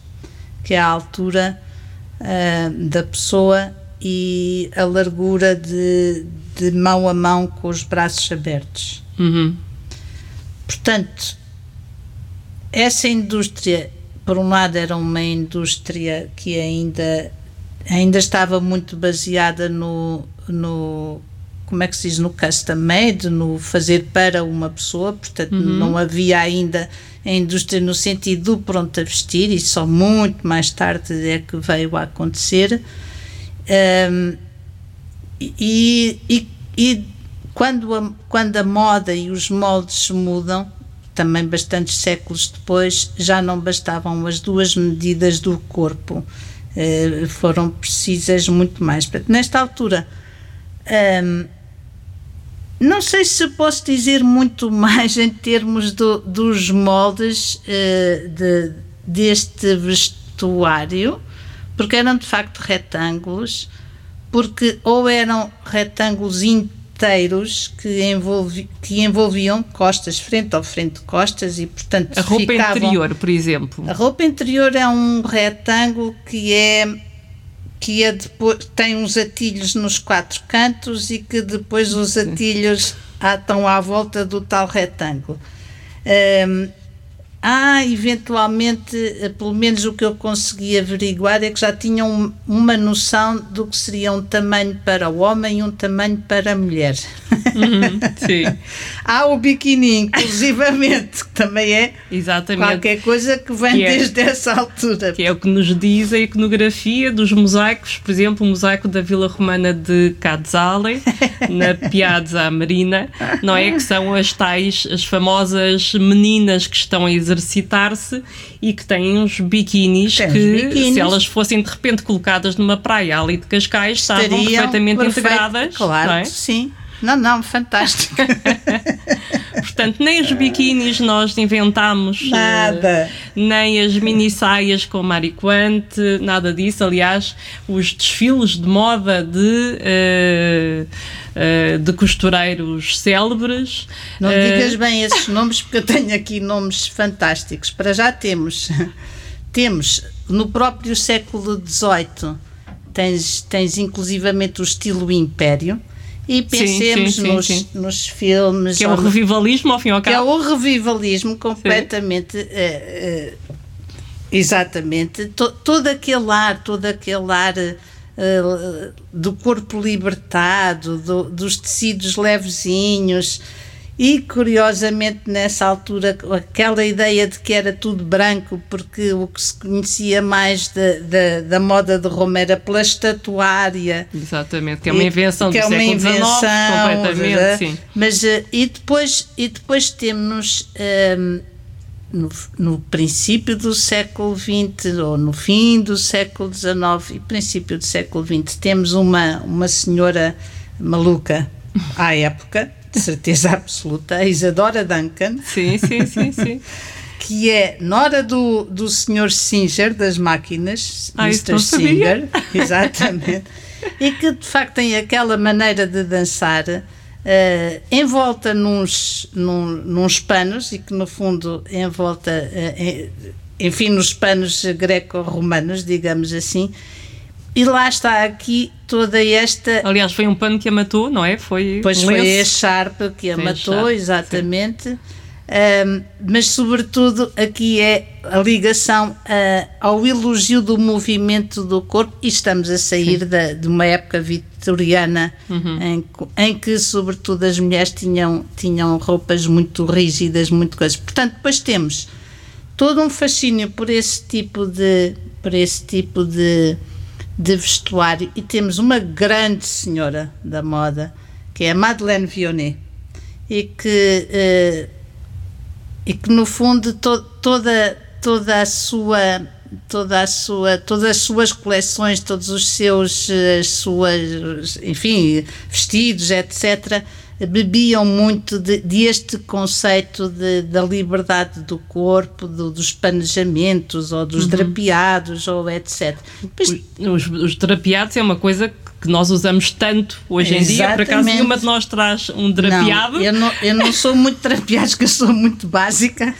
que 0.63 0.73
é 0.73 0.79
a 0.79 0.87
altura 0.87 1.61
uh, 2.19 2.89
da 2.89 3.03
pessoa 3.03 3.75
e 4.01 4.71
a 4.75 4.85
largura 4.85 5.55
de, 5.55 6.25
de 6.55 6.71
mão 6.71 7.07
a 7.07 7.13
mão 7.13 7.47
com 7.47 7.67
os 7.67 7.83
braços 7.83 8.31
abertos. 8.31 9.03
Uhum. 9.17 9.55
Portanto, 10.65 11.37
essa 12.71 13.07
indústria, 13.07 13.91
por 14.25 14.37
um 14.37 14.47
lado, 14.47 14.77
era 14.77 14.95
uma 14.95 15.21
indústria 15.21 16.29
que 16.35 16.59
ainda, 16.59 17.31
ainda 17.89 18.19
estava 18.19 18.61
muito 18.61 18.95
baseada 18.95 19.67
no, 19.67 20.23
no 20.47 21.21
como 21.69 21.83
é 21.83 21.87
que 21.87 21.95
se 21.95 22.09
diz, 22.09 22.17
no 22.17 22.31
custom 22.31 22.75
made, 22.75 23.29
no 23.29 23.59
fazer 23.59 24.07
para 24.11 24.43
uma 24.43 24.71
pessoa, 24.71 25.13
portanto 25.13 25.53
uhum. 25.53 25.77
não 25.77 25.95
havia 25.95 26.39
ainda 26.39 26.89
a 27.23 27.29
indústria 27.29 27.79
no 27.79 27.93
sentido 27.93 28.55
do 28.55 28.57
pronto 28.57 28.99
a 28.99 29.03
vestir, 29.03 29.51
e 29.51 29.59
só 29.59 29.85
muito 29.85 30.47
mais 30.47 30.71
tarde 30.71 31.13
é 31.29 31.37
que 31.37 31.57
veio 31.57 31.95
a 31.95 32.03
acontecer. 32.03 32.81
Um, 34.09 34.35
e, 35.39 36.19
e, 36.27 36.47
e 36.75 37.05
quando, 37.53 37.93
a, 37.93 38.11
quando 38.27 38.57
a 38.57 38.63
moda 38.63 39.13
e 39.13 39.29
os 39.29 39.51
moldes 39.51 40.09
mudam, 40.09 40.71
também 41.13 41.45
bastantes 41.45 41.97
séculos 41.97 42.47
depois, 42.47 43.11
já 43.15 43.43
não 43.43 43.59
bastavam 43.59 44.25
as 44.25 44.39
duas 44.39 44.75
medidas 44.75 45.39
do 45.39 45.59
corpo, 45.69 46.25
uh, 46.25 47.27
foram 47.27 47.69
precisas 47.69 48.47
muito 48.49 48.83
mais. 48.83 49.05
Portanto, 49.05 49.31
nesta 49.31 49.59
altura, 49.59 50.07
um, 51.23 51.58
não 52.79 53.01
sei 53.01 53.25
se 53.25 53.47
posso 53.49 53.85
dizer 53.85 54.23
muito 54.23 54.71
mais 54.71 55.17
em 55.17 55.29
termos 55.29 55.91
do, 55.91 56.19
dos 56.19 56.71
moldes 56.71 57.55
uh, 57.55 58.29
de, 58.29 58.73
deste 59.05 59.75
vestuário, 59.75 61.21
porque 61.75 61.95
eram 61.95 62.17
de 62.17 62.25
facto 62.25 62.59
retângulos, 62.59 63.69
porque 64.31 64.79
ou 64.83 65.09
eram 65.09 65.51
retângulos 65.65 66.43
inteiros 66.43 67.73
que, 67.81 68.03
envolvi, 68.03 68.69
que 68.81 69.01
envolviam 69.01 69.63
costas, 69.63 70.19
frente 70.19 70.55
ao 70.55 70.63
frente, 70.63 71.01
costas, 71.01 71.59
e 71.59 71.65
portanto. 71.65 72.17
A 72.17 72.21
roupa 72.21 72.51
ficavam, 72.53 72.77
interior, 72.77 73.15
por 73.15 73.29
exemplo. 73.29 73.89
A 73.89 73.93
roupa 73.93 74.23
interior 74.23 74.75
é 74.75 74.87
um 74.87 75.21
retângulo 75.21 76.15
que 76.29 76.53
é 76.53 77.08
que 77.79 78.03
é 78.03 78.11
depois, 78.11 78.65
tem 78.75 78.95
uns 78.95 79.15
atilhos 79.17 79.75
nos 79.75 79.97
quatro 79.97 80.41
cantos 80.47 81.09
e 81.09 81.19
que 81.19 81.41
depois 81.41 81.93
os 81.93 82.17
atilhos 82.17 82.95
estão 83.21 83.67
à 83.67 83.79
volta 83.79 84.25
do 84.25 84.41
tal 84.41 84.67
retângulo. 84.67 85.39
Um, 86.47 86.69
há 87.41 87.85
eventualmente, 87.85 88.97
eh, 89.21 89.29
pelo 89.29 89.53
menos 89.53 89.85
o 89.85 89.93
que 89.93 90.03
eu 90.03 90.15
consegui 90.15 90.77
averiguar, 90.77 91.43
é 91.43 91.49
que 91.49 91.59
já 91.59 91.71
tinham 91.71 92.33
uma 92.47 92.75
noção 92.75 93.37
do 93.37 93.65
que 93.65 93.77
seria 93.77 94.11
um 94.11 94.21
tamanho 94.21 94.75
para 94.83 95.09
o 95.09 95.19
homem 95.19 95.59
e 95.59 95.63
um 95.63 95.71
tamanho 95.71 96.17
para 96.27 96.51
a 96.51 96.55
mulher. 96.55 96.97
Uhum, 97.55 97.99
sim. 98.25 98.57
Há 99.09 99.25
o 99.25 99.37
biquíni, 99.37 100.01
inclusivamente, 100.01 101.25
que 101.25 101.31
também 101.31 101.73
é 101.73 101.93
Exatamente. 102.11 102.67
qualquer 102.67 103.01
coisa 103.01 103.39
que 103.39 103.51
vem 103.51 103.77
que 103.77 103.83
é, 103.83 103.97
desde 103.97 104.21
essa 104.21 104.53
altura. 104.53 105.13
Que 105.13 105.23
é 105.23 105.31
o 105.31 105.35
que 105.35 105.47
nos 105.47 105.75
diz 105.79 106.13
a 106.13 106.19
iconografia 106.19 107.11
dos 107.11 107.31
mosaicos, 107.31 107.97
por 107.97 108.11
exemplo, 108.11 108.45
o 108.45 108.49
mosaico 108.51 108.87
da 108.87 109.01
Vila 109.01 109.27
Romana 109.27 109.73
de 109.73 110.15
Cazzale, 110.19 111.01
na 111.49 111.73
Piazza 111.89 112.51
Marina, 112.51 113.09
não 113.41 113.57
é? 113.57 113.71
Que 113.71 113.79
são 113.79 114.13
as 114.13 114.31
tais, 114.31 114.87
as 114.91 115.03
famosas 115.03 115.91
meninas 115.95 116.67
que 116.67 116.75
estão 116.75 117.07
a 117.07 117.11
exercitar-se 117.11 118.21
e 118.61 118.73
que 118.73 118.85
têm 118.85 119.17
uns 119.17 119.39
biquínis 119.39 120.17
Tem 120.17 120.31
que, 120.31 120.93
se 120.93 120.99
elas 120.99 121.25
fossem 121.25 121.63
de 121.63 121.69
repente 121.71 122.03
colocadas 122.03 122.57
numa 122.57 122.77
praia 122.77 123.19
ali 123.19 123.37
de 123.37 123.47
Cascais, 123.47 123.97
estavam 123.97 124.25
Estariam 124.25 124.51
perfeitamente 124.51 124.99
perfeito, 124.99 125.25
integradas. 125.25 125.75
Claro, 125.75 126.11
é? 126.11 126.25
sim. 126.25 126.71
Não, 127.01 127.15
não, 127.15 127.41
fantástico. 127.41 128.15
Portanto, 129.53 130.03
nem 130.03 130.21
os 130.21 130.31
biquínis 130.31 130.99
nós 130.99 131.37
inventámos. 131.37 132.29
Nada. 132.29 133.09
Uh, 133.09 133.39
nem 133.39 133.81
as 133.81 133.97
mini 133.97 134.29
saias 134.29 134.85
com 134.85 135.01
mariquante, 135.01 136.19
nada 136.21 136.53
disso. 136.53 136.83
Aliás, 136.83 137.35
os 137.67 137.93
desfiles 137.93 138.51
de 138.51 138.67
moda 138.67 139.23
de. 139.23 139.79
Uh, 139.79 140.87
uh, 141.35 141.79
de 141.79 141.93
costureiros 141.93 142.99
célebres. 142.99 143.87
Não 144.19 144.29
digas 144.29 144.75
bem 144.75 145.03
esses 145.03 145.27
nomes, 145.27 145.61
porque 145.61 145.77
eu 145.77 145.85
tenho 145.85 146.13
aqui 146.13 146.39
nomes 146.39 146.87
fantásticos. 146.87 147.69
Para 147.71 147.93
já 147.93 148.11
temos, 148.11 148.69
temos 149.51 150.03
no 150.27 150.47
próprio 150.49 150.95
século 150.95 151.61
XVIII, 151.65 152.35
tens, 152.93 153.41
tens 153.41 153.77
inclusivamente 153.77 154.61
o 154.61 154.63
estilo 154.63 155.11
Império, 155.11 155.81
e 156.29 156.43
pensemos 156.43 157.15
sim, 157.15 157.21
sim, 157.23 157.33
nos, 157.33 157.47
sim, 157.47 157.67
nos 157.73 158.07
filmes. 158.07 158.77
Que 158.77 158.83
é 158.83 158.87
o 158.87 158.93
revivalismo, 158.93 159.73
ao 159.73 159.79
fim 159.79 159.89
e 159.89 159.91
ao 159.93 159.99
cabo. 159.99 160.15
Que 160.15 160.15
é 160.15 160.21
o 160.21 160.37
revivalismo 160.37 161.35
completamente. 161.37 162.37
Uh, 162.37 163.33
uh, 163.33 163.57
exatamente. 164.31 165.25
To, 165.29 165.51
todo 165.51 165.87
aquele 165.87 166.29
ar, 166.29 166.63
todo 166.63 166.85
aquele 166.85 167.31
ar. 167.31 167.55
Uh, 167.57 168.93
do 169.13 169.31
corpo 169.31 169.79
libertado, 169.79 170.97
do, 170.97 171.23
dos 171.23 171.55
tecidos 171.55 172.17
levezinhos, 172.17 173.41
e 173.99 174.21
curiosamente, 174.21 175.23
nessa 175.27 175.65
altura, 175.65 176.17
aquela 176.31 176.85
ideia 176.85 177.27
de 177.27 177.37
que 177.37 177.51
era 177.51 177.73
tudo 177.73 178.01
branco, 178.01 178.63
porque 178.69 179.11
o 179.11 179.27
que 179.27 179.41
se 179.41 179.53
conhecia 179.55 180.21
mais 180.21 180.69
de, 180.69 181.01
de, 181.01 181.41
da 181.41 181.59
moda 181.59 181.99
de 181.99 182.07
Roma 182.07 182.39
era 182.39 182.55
pela 182.55 182.81
estatuária. 182.81 184.07
Exatamente, 184.15 184.79
que 184.79 184.87
é 184.89 184.93
uma 184.93 185.03
invenção 185.03 185.49
e, 185.49 185.51
do 185.51 185.57
é 185.57 185.61
século 185.63 185.81
invenção, 185.81 186.39
XIX, 186.39 186.95
completamente, 186.95 187.57
sim. 187.57 187.77
Mas, 187.93 188.23
eh, 188.23 188.45
e, 188.53 188.67
depois, 188.67 189.27
e 189.37 189.49
depois 189.49 189.91
temos. 189.91 190.69
Um, 190.79 191.35
ehm, 191.35 191.41
no, 192.11 192.29
no, 192.57 192.79
princípio 192.89 193.55
do 193.55 193.71
século 193.75 194.35
XX 194.35 194.97
ou 194.97 195.15
no 195.15 195.31
fim 195.31 195.79
do 195.79 195.95
século 195.95 196.51
XIX 196.51 197.17
e 197.17 197.19
princípio 197.19 197.77
do 197.77 197.85
século 197.85 198.25
XX 198.25 198.55
temos 198.55 198.93
uma, 198.93 199.43
uma 199.45 199.67
senhora 199.67 200.35
maluca 200.79 201.47
à 201.95 202.15
época 202.15 202.71
de 202.91 202.99
certeza 202.99 203.51
absoluta, 203.53 204.15
a 204.15 204.25
Isadora 204.25 204.83
Duncan. 204.83 205.37
Sim, 205.43 205.77
sim, 205.77 206.05
sim, 206.05 206.31
sim. 206.33 206.61
que 207.19 207.49
é 207.49 207.77
nora 207.79 208.23
do, 208.23 208.63
do 208.63 208.87
Sr. 208.87 209.31
Singer 209.31 209.93
das 209.93 210.17
máquinas, 210.17 211.11
ah, 211.17 211.27
Mr. 211.27 211.59
Singer, 211.59 212.27
exatamente, 212.53 213.43
e 213.99 214.11
que 214.11 214.31
de 214.31 214.45
facto 214.45 214.75
tem 214.75 214.95
aquela 214.95 215.37
maneira 215.37 215.85
de 215.85 216.03
dançar 216.03 216.65
uh, 216.67 217.81
envolta 217.91 218.53
nos, 218.53 219.27
num, 219.33 219.65
nos 219.65 220.19
panos 220.19 220.71
e 220.71 220.79
que 220.79 220.93
no 220.93 221.05
fundo 221.05 221.63
envolta, 221.71 222.31
uh, 222.31 223.33
enfim, 223.59 223.89
nos 223.89 224.13
panos 224.13 224.63
greco-romanos, 224.65 225.83
digamos 225.83 226.33
assim, 226.33 226.71
e 227.59 227.65
lá 227.65 227.89
está 227.89 228.23
aqui 228.23 228.71
toda 228.87 229.21
esta. 229.21 229.81
Aliás, 229.83 230.13
foi 230.13 230.25
um 230.25 230.33
pano 230.33 230.57
que 230.57 230.69
a 230.69 230.71
matou, 230.71 231.09
não 231.09 231.25
é? 231.25 231.37
Foi 231.37 231.81
pois 231.83 232.01
foi 232.01 232.39
a 232.39 232.45
Sharp 232.45 233.01
que 233.17 233.29
a 233.29 233.35
matou, 233.35 233.73
Sharp, 233.73 233.89
exatamente. 233.89 234.89
Um, 234.89 236.03
mas, 236.25 236.47
sobretudo, 236.47 237.33
aqui 237.35 237.81
é 237.81 238.19
a 238.23 238.37
ligação 238.37 239.09
uh, 239.09 239.69
ao 239.81 240.07
elogio 240.07 240.61
do 240.61 240.77
movimento 240.77 241.65
do 241.65 241.81
corpo, 241.81 242.13
e 242.21 242.29
estamos 242.29 242.69
a 242.69 242.77
sair 242.77 243.25
da, 243.25 243.51
de 243.51 243.67
uma 243.67 243.85
época 243.85 244.21
vitoriana 244.21 245.33
uhum. 245.49 245.81
em, 245.81 246.05
em, 246.37 246.57
que, 246.57 246.79
sobretudo, 246.79 247.43
as 247.43 247.59
mulheres 247.59 247.91
tinham, 247.91 248.45
tinham 248.55 248.97
roupas 248.99 249.45
muito 249.47 249.83
rígidas, 249.83 250.49
muito 250.49 250.77
coisas. 250.77 250.95
Portanto, 250.95 251.33
depois 251.33 251.59
temos 251.59 252.07
todo 252.77 253.01
um 253.01 253.09
fascínio 253.09 253.69
por 253.71 253.89
esse 253.89 254.23
tipo 254.23 254.65
de, 254.65 255.13
por 255.41 255.53
esse 255.53 255.83
tipo 255.83 256.23
de, 256.23 256.77
de 257.39 257.55
vestuário, 257.55 258.29
e 258.35 258.41
temos 258.41 258.77
uma 258.77 258.99
grande 258.99 259.65
senhora 259.65 260.31
da 260.43 260.61
moda, 260.61 261.13
que 261.53 261.63
é 261.63 261.71
a 261.71 261.75
Madeleine 261.75 262.27
Vionnet, 262.27 262.77
e 263.49 263.63
que. 263.63 264.27
Uh, 264.29 264.99
e 266.09 266.13
que 266.15 266.29
no 266.31 266.45
fundo 266.45 266.93
to, 266.93 267.21
toda 267.41 267.95
toda 268.19 268.61
a 268.61 268.65
sua 268.65 269.47
toda 269.87 270.21
a 270.21 270.27
sua 270.27 270.77
todas 270.79 271.03
as 271.03 271.17
suas 271.17 271.51
coleções 271.51 272.19
todos 272.19 272.49
os 272.49 272.67
seus 272.67 273.29
as 273.59 273.67
suas 273.67 274.77
enfim 274.81 275.45
vestidos 275.69 276.31
etc 276.31 277.03
bebiam 277.45 278.03
muito 278.03 278.59
de, 278.59 278.77
deste 278.77 279.37
conceito 279.39 280.27
de, 280.27 280.63
da 280.63 280.81
liberdade 280.83 281.61
do 281.61 281.77
corpo, 281.77 282.47
do, 282.47 282.69
dos 282.69 282.91
panejamentos 282.91 284.11
ou 284.11 284.25
dos 284.25 284.43
uhum. 284.43 284.49
drapeados 284.49 285.47
ou 285.47 285.69
etc. 285.69 286.17
Os, 286.99 287.27
os, 287.27 287.55
drapeados 287.55 288.17
é 288.17 288.21
uma 288.21 288.35
coisa 288.35 288.67
que 288.67 288.88
nós 289.07 289.29
usamos 289.29 289.71
tanto 289.71 290.19
hoje 290.27 290.55
em 290.55 290.63
dia, 290.63 290.89
por 290.89 291.01
acaso 291.01 291.23
nenhuma 291.23 291.57
de 291.57 291.65
nós 291.65 291.85
traz 291.85 292.29
um 292.29 292.51
drapeado. 292.51 293.13
Não, 293.13 293.23
eu, 293.23 293.33
não, 293.33 293.51
eu 293.61 293.75
não 293.75 293.93
sou 293.93 294.15
muito 294.15 294.41
drapeado, 294.47 294.97
que 294.97 295.05
eu 295.05 295.07
sou 295.07 295.31
muito 295.31 295.67
básica. 295.67 296.33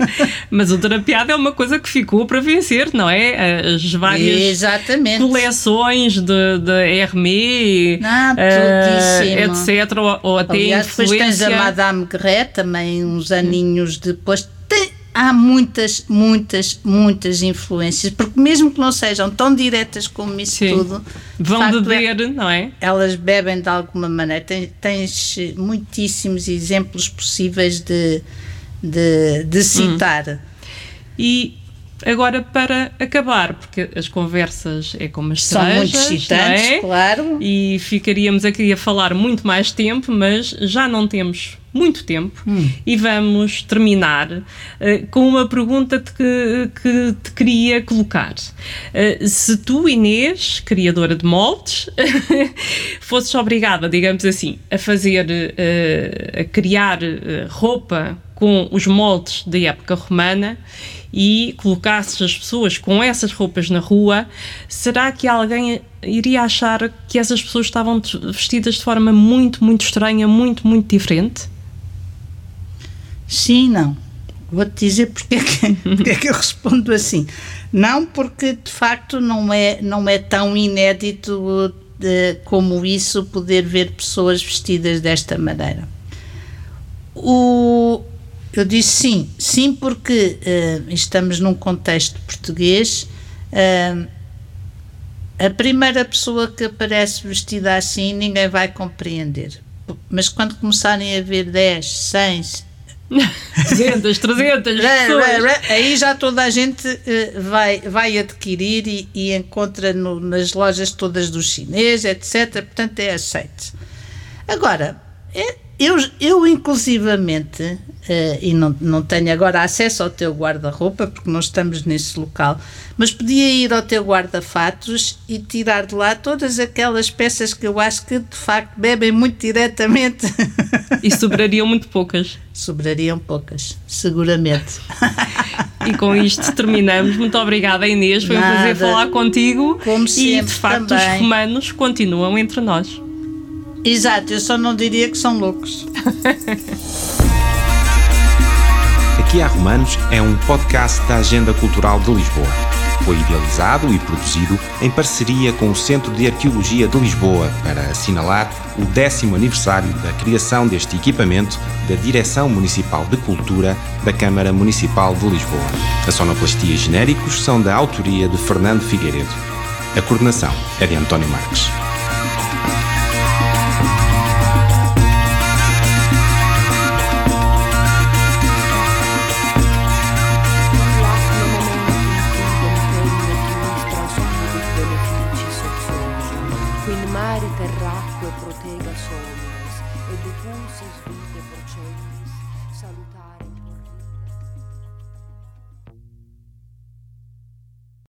Mas 0.50 0.70
o 0.70 0.76
drapeado 0.76 1.32
é 1.32 1.34
uma 1.34 1.52
coisa 1.52 1.78
que 1.78 1.88
ficou 1.88 2.26
para 2.26 2.40
vencer, 2.40 2.90
não 2.92 3.08
é? 3.08 3.74
As 3.74 3.92
várias 3.94 4.42
Exatamente. 4.42 5.22
coleções 5.22 6.14
de, 6.20 6.58
de 6.58 6.98
Hermé, 6.98 8.00
ah, 8.04 8.34
uh, 8.36 9.22
etc. 9.24 9.96
Ou, 9.96 10.20
ou 10.22 10.38
até 10.38 10.54
Aliás, 10.54 10.86
influência... 10.86 11.16
depois 11.16 11.38
tens 11.38 11.42
a 11.42 11.56
Madame 11.56 12.06
Guerret, 12.06 12.52
também 12.52 13.04
uns 13.04 13.32
aninhos 13.32 13.96
depois 13.96 14.48
há 15.14 15.32
muitas, 15.32 16.04
muitas, 16.08 16.80
muitas 16.82 17.42
influências, 17.42 18.12
porque 18.12 18.38
mesmo 18.38 18.70
que 18.70 18.80
não 18.80 18.90
sejam 18.90 19.30
tão 19.30 19.54
diretas 19.54 20.06
como 20.06 20.40
isso 20.40 20.56
Sim. 20.56 20.76
tudo, 20.76 21.04
vão 21.38 21.60
facto, 21.60 21.82
beber, 21.82 22.30
não 22.30 22.48
é? 22.48 22.72
Elas 22.80 23.14
bebem 23.14 23.60
de 23.60 23.68
alguma 23.68 24.08
maneira. 24.08 24.44
Tens, 24.44 24.70
tens 24.80 25.36
muitíssimos 25.56 26.48
exemplos 26.48 27.08
possíveis 27.08 27.80
de, 27.80 28.22
de, 28.82 29.44
de 29.44 29.62
citar. 29.62 30.28
Hum. 30.28 30.38
E 31.18 31.61
Agora, 32.04 32.42
para 32.42 32.92
acabar, 32.98 33.54
porque 33.54 33.88
as 33.94 34.08
conversas 34.08 34.96
é 34.98 35.08
como 35.08 35.32
as 35.32 35.44
São 35.44 35.64
muito 35.64 35.96
excitantes, 35.96 36.64
é? 36.64 36.78
claro. 36.80 37.38
E 37.40 37.78
ficaríamos 37.80 38.44
aqui 38.44 38.72
a 38.72 38.76
falar 38.76 39.14
muito 39.14 39.46
mais 39.46 39.72
tempo, 39.72 40.12
mas 40.12 40.50
já 40.60 40.88
não 40.88 41.06
temos 41.06 41.58
muito 41.72 42.04
tempo 42.04 42.42
hum. 42.46 42.70
e 42.84 42.96
vamos 42.96 43.62
terminar 43.62 44.30
uh, 44.30 44.42
com 45.10 45.26
uma 45.26 45.48
pergunta 45.48 45.98
que, 46.00 46.70
que 46.80 47.16
te 47.22 47.32
queria 47.32 47.80
colocar. 47.80 48.34
Uh, 48.34 49.26
se 49.26 49.56
tu, 49.56 49.88
Inês, 49.88 50.60
criadora 50.60 51.16
de 51.16 51.24
moldes, 51.24 51.88
fosses 53.00 53.34
obrigada, 53.34 53.88
digamos 53.88 54.24
assim, 54.24 54.58
a 54.70 54.76
fazer, 54.76 55.26
uh, 55.26 56.40
a 56.40 56.44
criar 56.44 56.98
roupa 57.48 58.18
com 58.42 58.66
os 58.72 58.88
moldes 58.88 59.44
da 59.46 59.56
época 59.56 59.94
romana 59.94 60.58
e 61.12 61.54
colocasses 61.58 62.20
as 62.20 62.36
pessoas 62.36 62.76
com 62.76 63.00
essas 63.00 63.30
roupas 63.30 63.70
na 63.70 63.78
rua, 63.78 64.26
será 64.68 65.12
que 65.12 65.28
alguém 65.28 65.80
iria 66.02 66.42
achar 66.42 66.92
que 67.06 67.20
essas 67.20 67.40
pessoas 67.40 67.66
estavam 67.66 68.02
vestidas 68.32 68.74
de 68.74 68.82
forma 68.82 69.12
muito, 69.12 69.62
muito 69.62 69.84
estranha, 69.84 70.26
muito, 70.26 70.66
muito 70.66 70.88
diferente? 70.88 71.48
Sim, 73.28 73.68
não. 73.68 73.96
Vou-te 74.50 74.86
dizer 74.86 75.12
porque 75.12 75.36
é, 75.36 75.44
que, 75.44 75.72
porque 75.96 76.10
é 76.10 76.14
que 76.16 76.28
eu 76.28 76.34
respondo 76.34 76.92
assim. 76.92 77.28
Não, 77.72 78.04
porque 78.04 78.54
de 78.54 78.72
facto 78.72 79.20
não 79.20 79.52
é, 79.52 79.80
não 79.80 80.08
é 80.08 80.18
tão 80.18 80.56
inédito 80.56 81.72
de, 81.96 82.40
como 82.44 82.84
isso 82.84 83.24
poder 83.26 83.62
ver 83.62 83.92
pessoas 83.92 84.42
vestidas 84.42 85.00
desta 85.00 85.38
maneira. 85.38 85.88
O, 87.14 88.02
eu 88.60 88.64
disse 88.64 88.90
sim, 88.90 89.30
sim, 89.38 89.74
porque 89.74 90.38
uh, 90.42 90.92
estamos 90.92 91.40
num 91.40 91.54
contexto 91.54 92.20
português. 92.20 93.08
Uh, 93.52 94.06
a 95.38 95.50
primeira 95.50 96.04
pessoa 96.04 96.46
que 96.48 96.64
aparece 96.64 97.26
vestida 97.26 97.76
assim, 97.76 98.12
ninguém 98.12 98.48
vai 98.48 98.68
compreender. 98.68 99.60
Mas 100.08 100.28
quando 100.28 100.54
começarem 100.56 101.18
a 101.18 101.22
ver 101.22 101.44
10, 101.44 101.84
100, 101.84 102.42
200, 103.70 104.18
300 104.18 104.84
aí 105.68 105.96
já 105.96 106.14
toda 106.14 106.42
a 106.42 106.50
gente 106.50 106.86
uh, 106.86 107.40
vai, 107.42 107.80
vai 107.80 108.18
adquirir 108.18 108.86
e, 108.86 109.08
e 109.14 109.34
encontra 109.34 109.92
no, 109.92 110.20
nas 110.20 110.52
lojas 110.52 110.92
todas 110.92 111.30
dos 111.30 111.50
chineses, 111.50 112.04
etc. 112.04 112.62
Portanto, 112.64 112.98
é 113.00 113.14
aceito. 113.14 113.72
Agora, 114.46 115.00
é, 115.34 115.56
eu, 115.84 115.96
eu 116.20 116.46
inclusivamente, 116.46 117.62
uh, 117.62 118.38
e 118.40 118.52
não, 118.54 118.74
não 118.80 119.02
tenho 119.02 119.32
agora 119.32 119.62
acesso 119.62 120.02
ao 120.02 120.10
teu 120.10 120.32
guarda-roupa, 120.32 121.06
porque 121.06 121.30
não 121.30 121.40
estamos 121.40 121.84
nesse 121.84 122.18
local, 122.18 122.60
mas 122.96 123.10
podia 123.10 123.50
ir 123.52 123.72
ao 123.72 123.82
teu 123.82 124.04
guarda-fatos 124.04 125.18
e 125.28 125.38
tirar 125.38 125.86
de 125.86 125.94
lá 125.94 126.14
todas 126.14 126.58
aquelas 126.58 127.10
peças 127.10 127.54
que 127.54 127.66
eu 127.66 127.80
acho 127.80 128.06
que 128.06 128.18
de 128.18 128.36
facto 128.36 128.78
bebem 128.78 129.10
muito 129.12 129.40
diretamente. 129.40 130.26
E 131.02 131.10
sobrariam 131.10 131.66
muito 131.66 131.88
poucas. 131.88 132.38
Sobrariam 132.52 133.18
poucas, 133.18 133.76
seguramente. 133.88 134.80
E 135.86 135.94
com 135.94 136.14
isto 136.14 136.52
terminamos. 136.52 137.16
Muito 137.16 137.36
obrigada, 137.38 137.88
Inês. 137.88 138.24
Foi 138.24 138.36
Nada. 138.36 138.46
um 138.46 138.54
prazer 138.54 138.76
falar 138.76 139.06
contigo. 139.08 139.80
Como 139.82 140.06
sempre, 140.06 140.32
e 140.32 140.42
de 140.42 140.52
facto, 140.52 140.86
também. 140.86 141.14
os 141.14 141.20
romanos 141.20 141.72
continuam 141.72 142.38
entre 142.38 142.60
nós. 142.60 143.00
Exato, 143.84 144.32
eu 144.32 144.40
só 144.40 144.56
não 144.56 144.76
diria 144.76 145.08
que 145.10 145.18
são 145.18 145.38
loucos. 145.38 145.86
Aqui 149.18 149.42
há 149.42 149.46
Romanos 149.48 149.98
é 150.10 150.22
um 150.22 150.36
podcast 150.46 151.00
da 151.08 151.16
Agenda 151.16 151.52
Cultural 151.54 151.98
de 152.00 152.12
Lisboa. 152.12 152.46
Foi 153.04 153.16
idealizado 153.18 153.92
e 153.92 153.98
produzido 153.98 154.56
em 154.80 154.88
parceria 154.88 155.52
com 155.54 155.68
o 155.68 155.74
Centro 155.74 156.12
de 156.12 156.28
Arqueologia 156.28 156.86
de 156.86 156.96
Lisboa 156.98 157.52
para 157.64 157.80
assinalar 157.82 158.52
o 158.78 158.84
décimo 158.84 159.34
aniversário 159.34 159.92
da 159.94 160.12
criação 160.12 160.68
deste 160.68 160.94
equipamento 160.94 161.58
da 161.88 161.96
Direção 161.96 162.48
Municipal 162.48 163.04
de 163.06 163.16
Cultura 163.16 163.76
da 164.04 164.12
Câmara 164.12 164.52
Municipal 164.52 165.12
de 165.16 165.26
Lisboa. 165.28 165.70
A 166.06 166.12
sonoplastia 166.12 166.76
genéricos 166.76 167.42
são 167.42 167.60
da 167.60 167.74
autoria 167.74 168.28
de 168.28 168.36
Fernando 168.36 168.82
Figueiredo. 168.82 169.30
A 169.96 170.02
coordenação 170.02 170.52
é 170.80 170.86
de 170.86 170.94
António 170.94 171.28
Marques. 171.28 171.68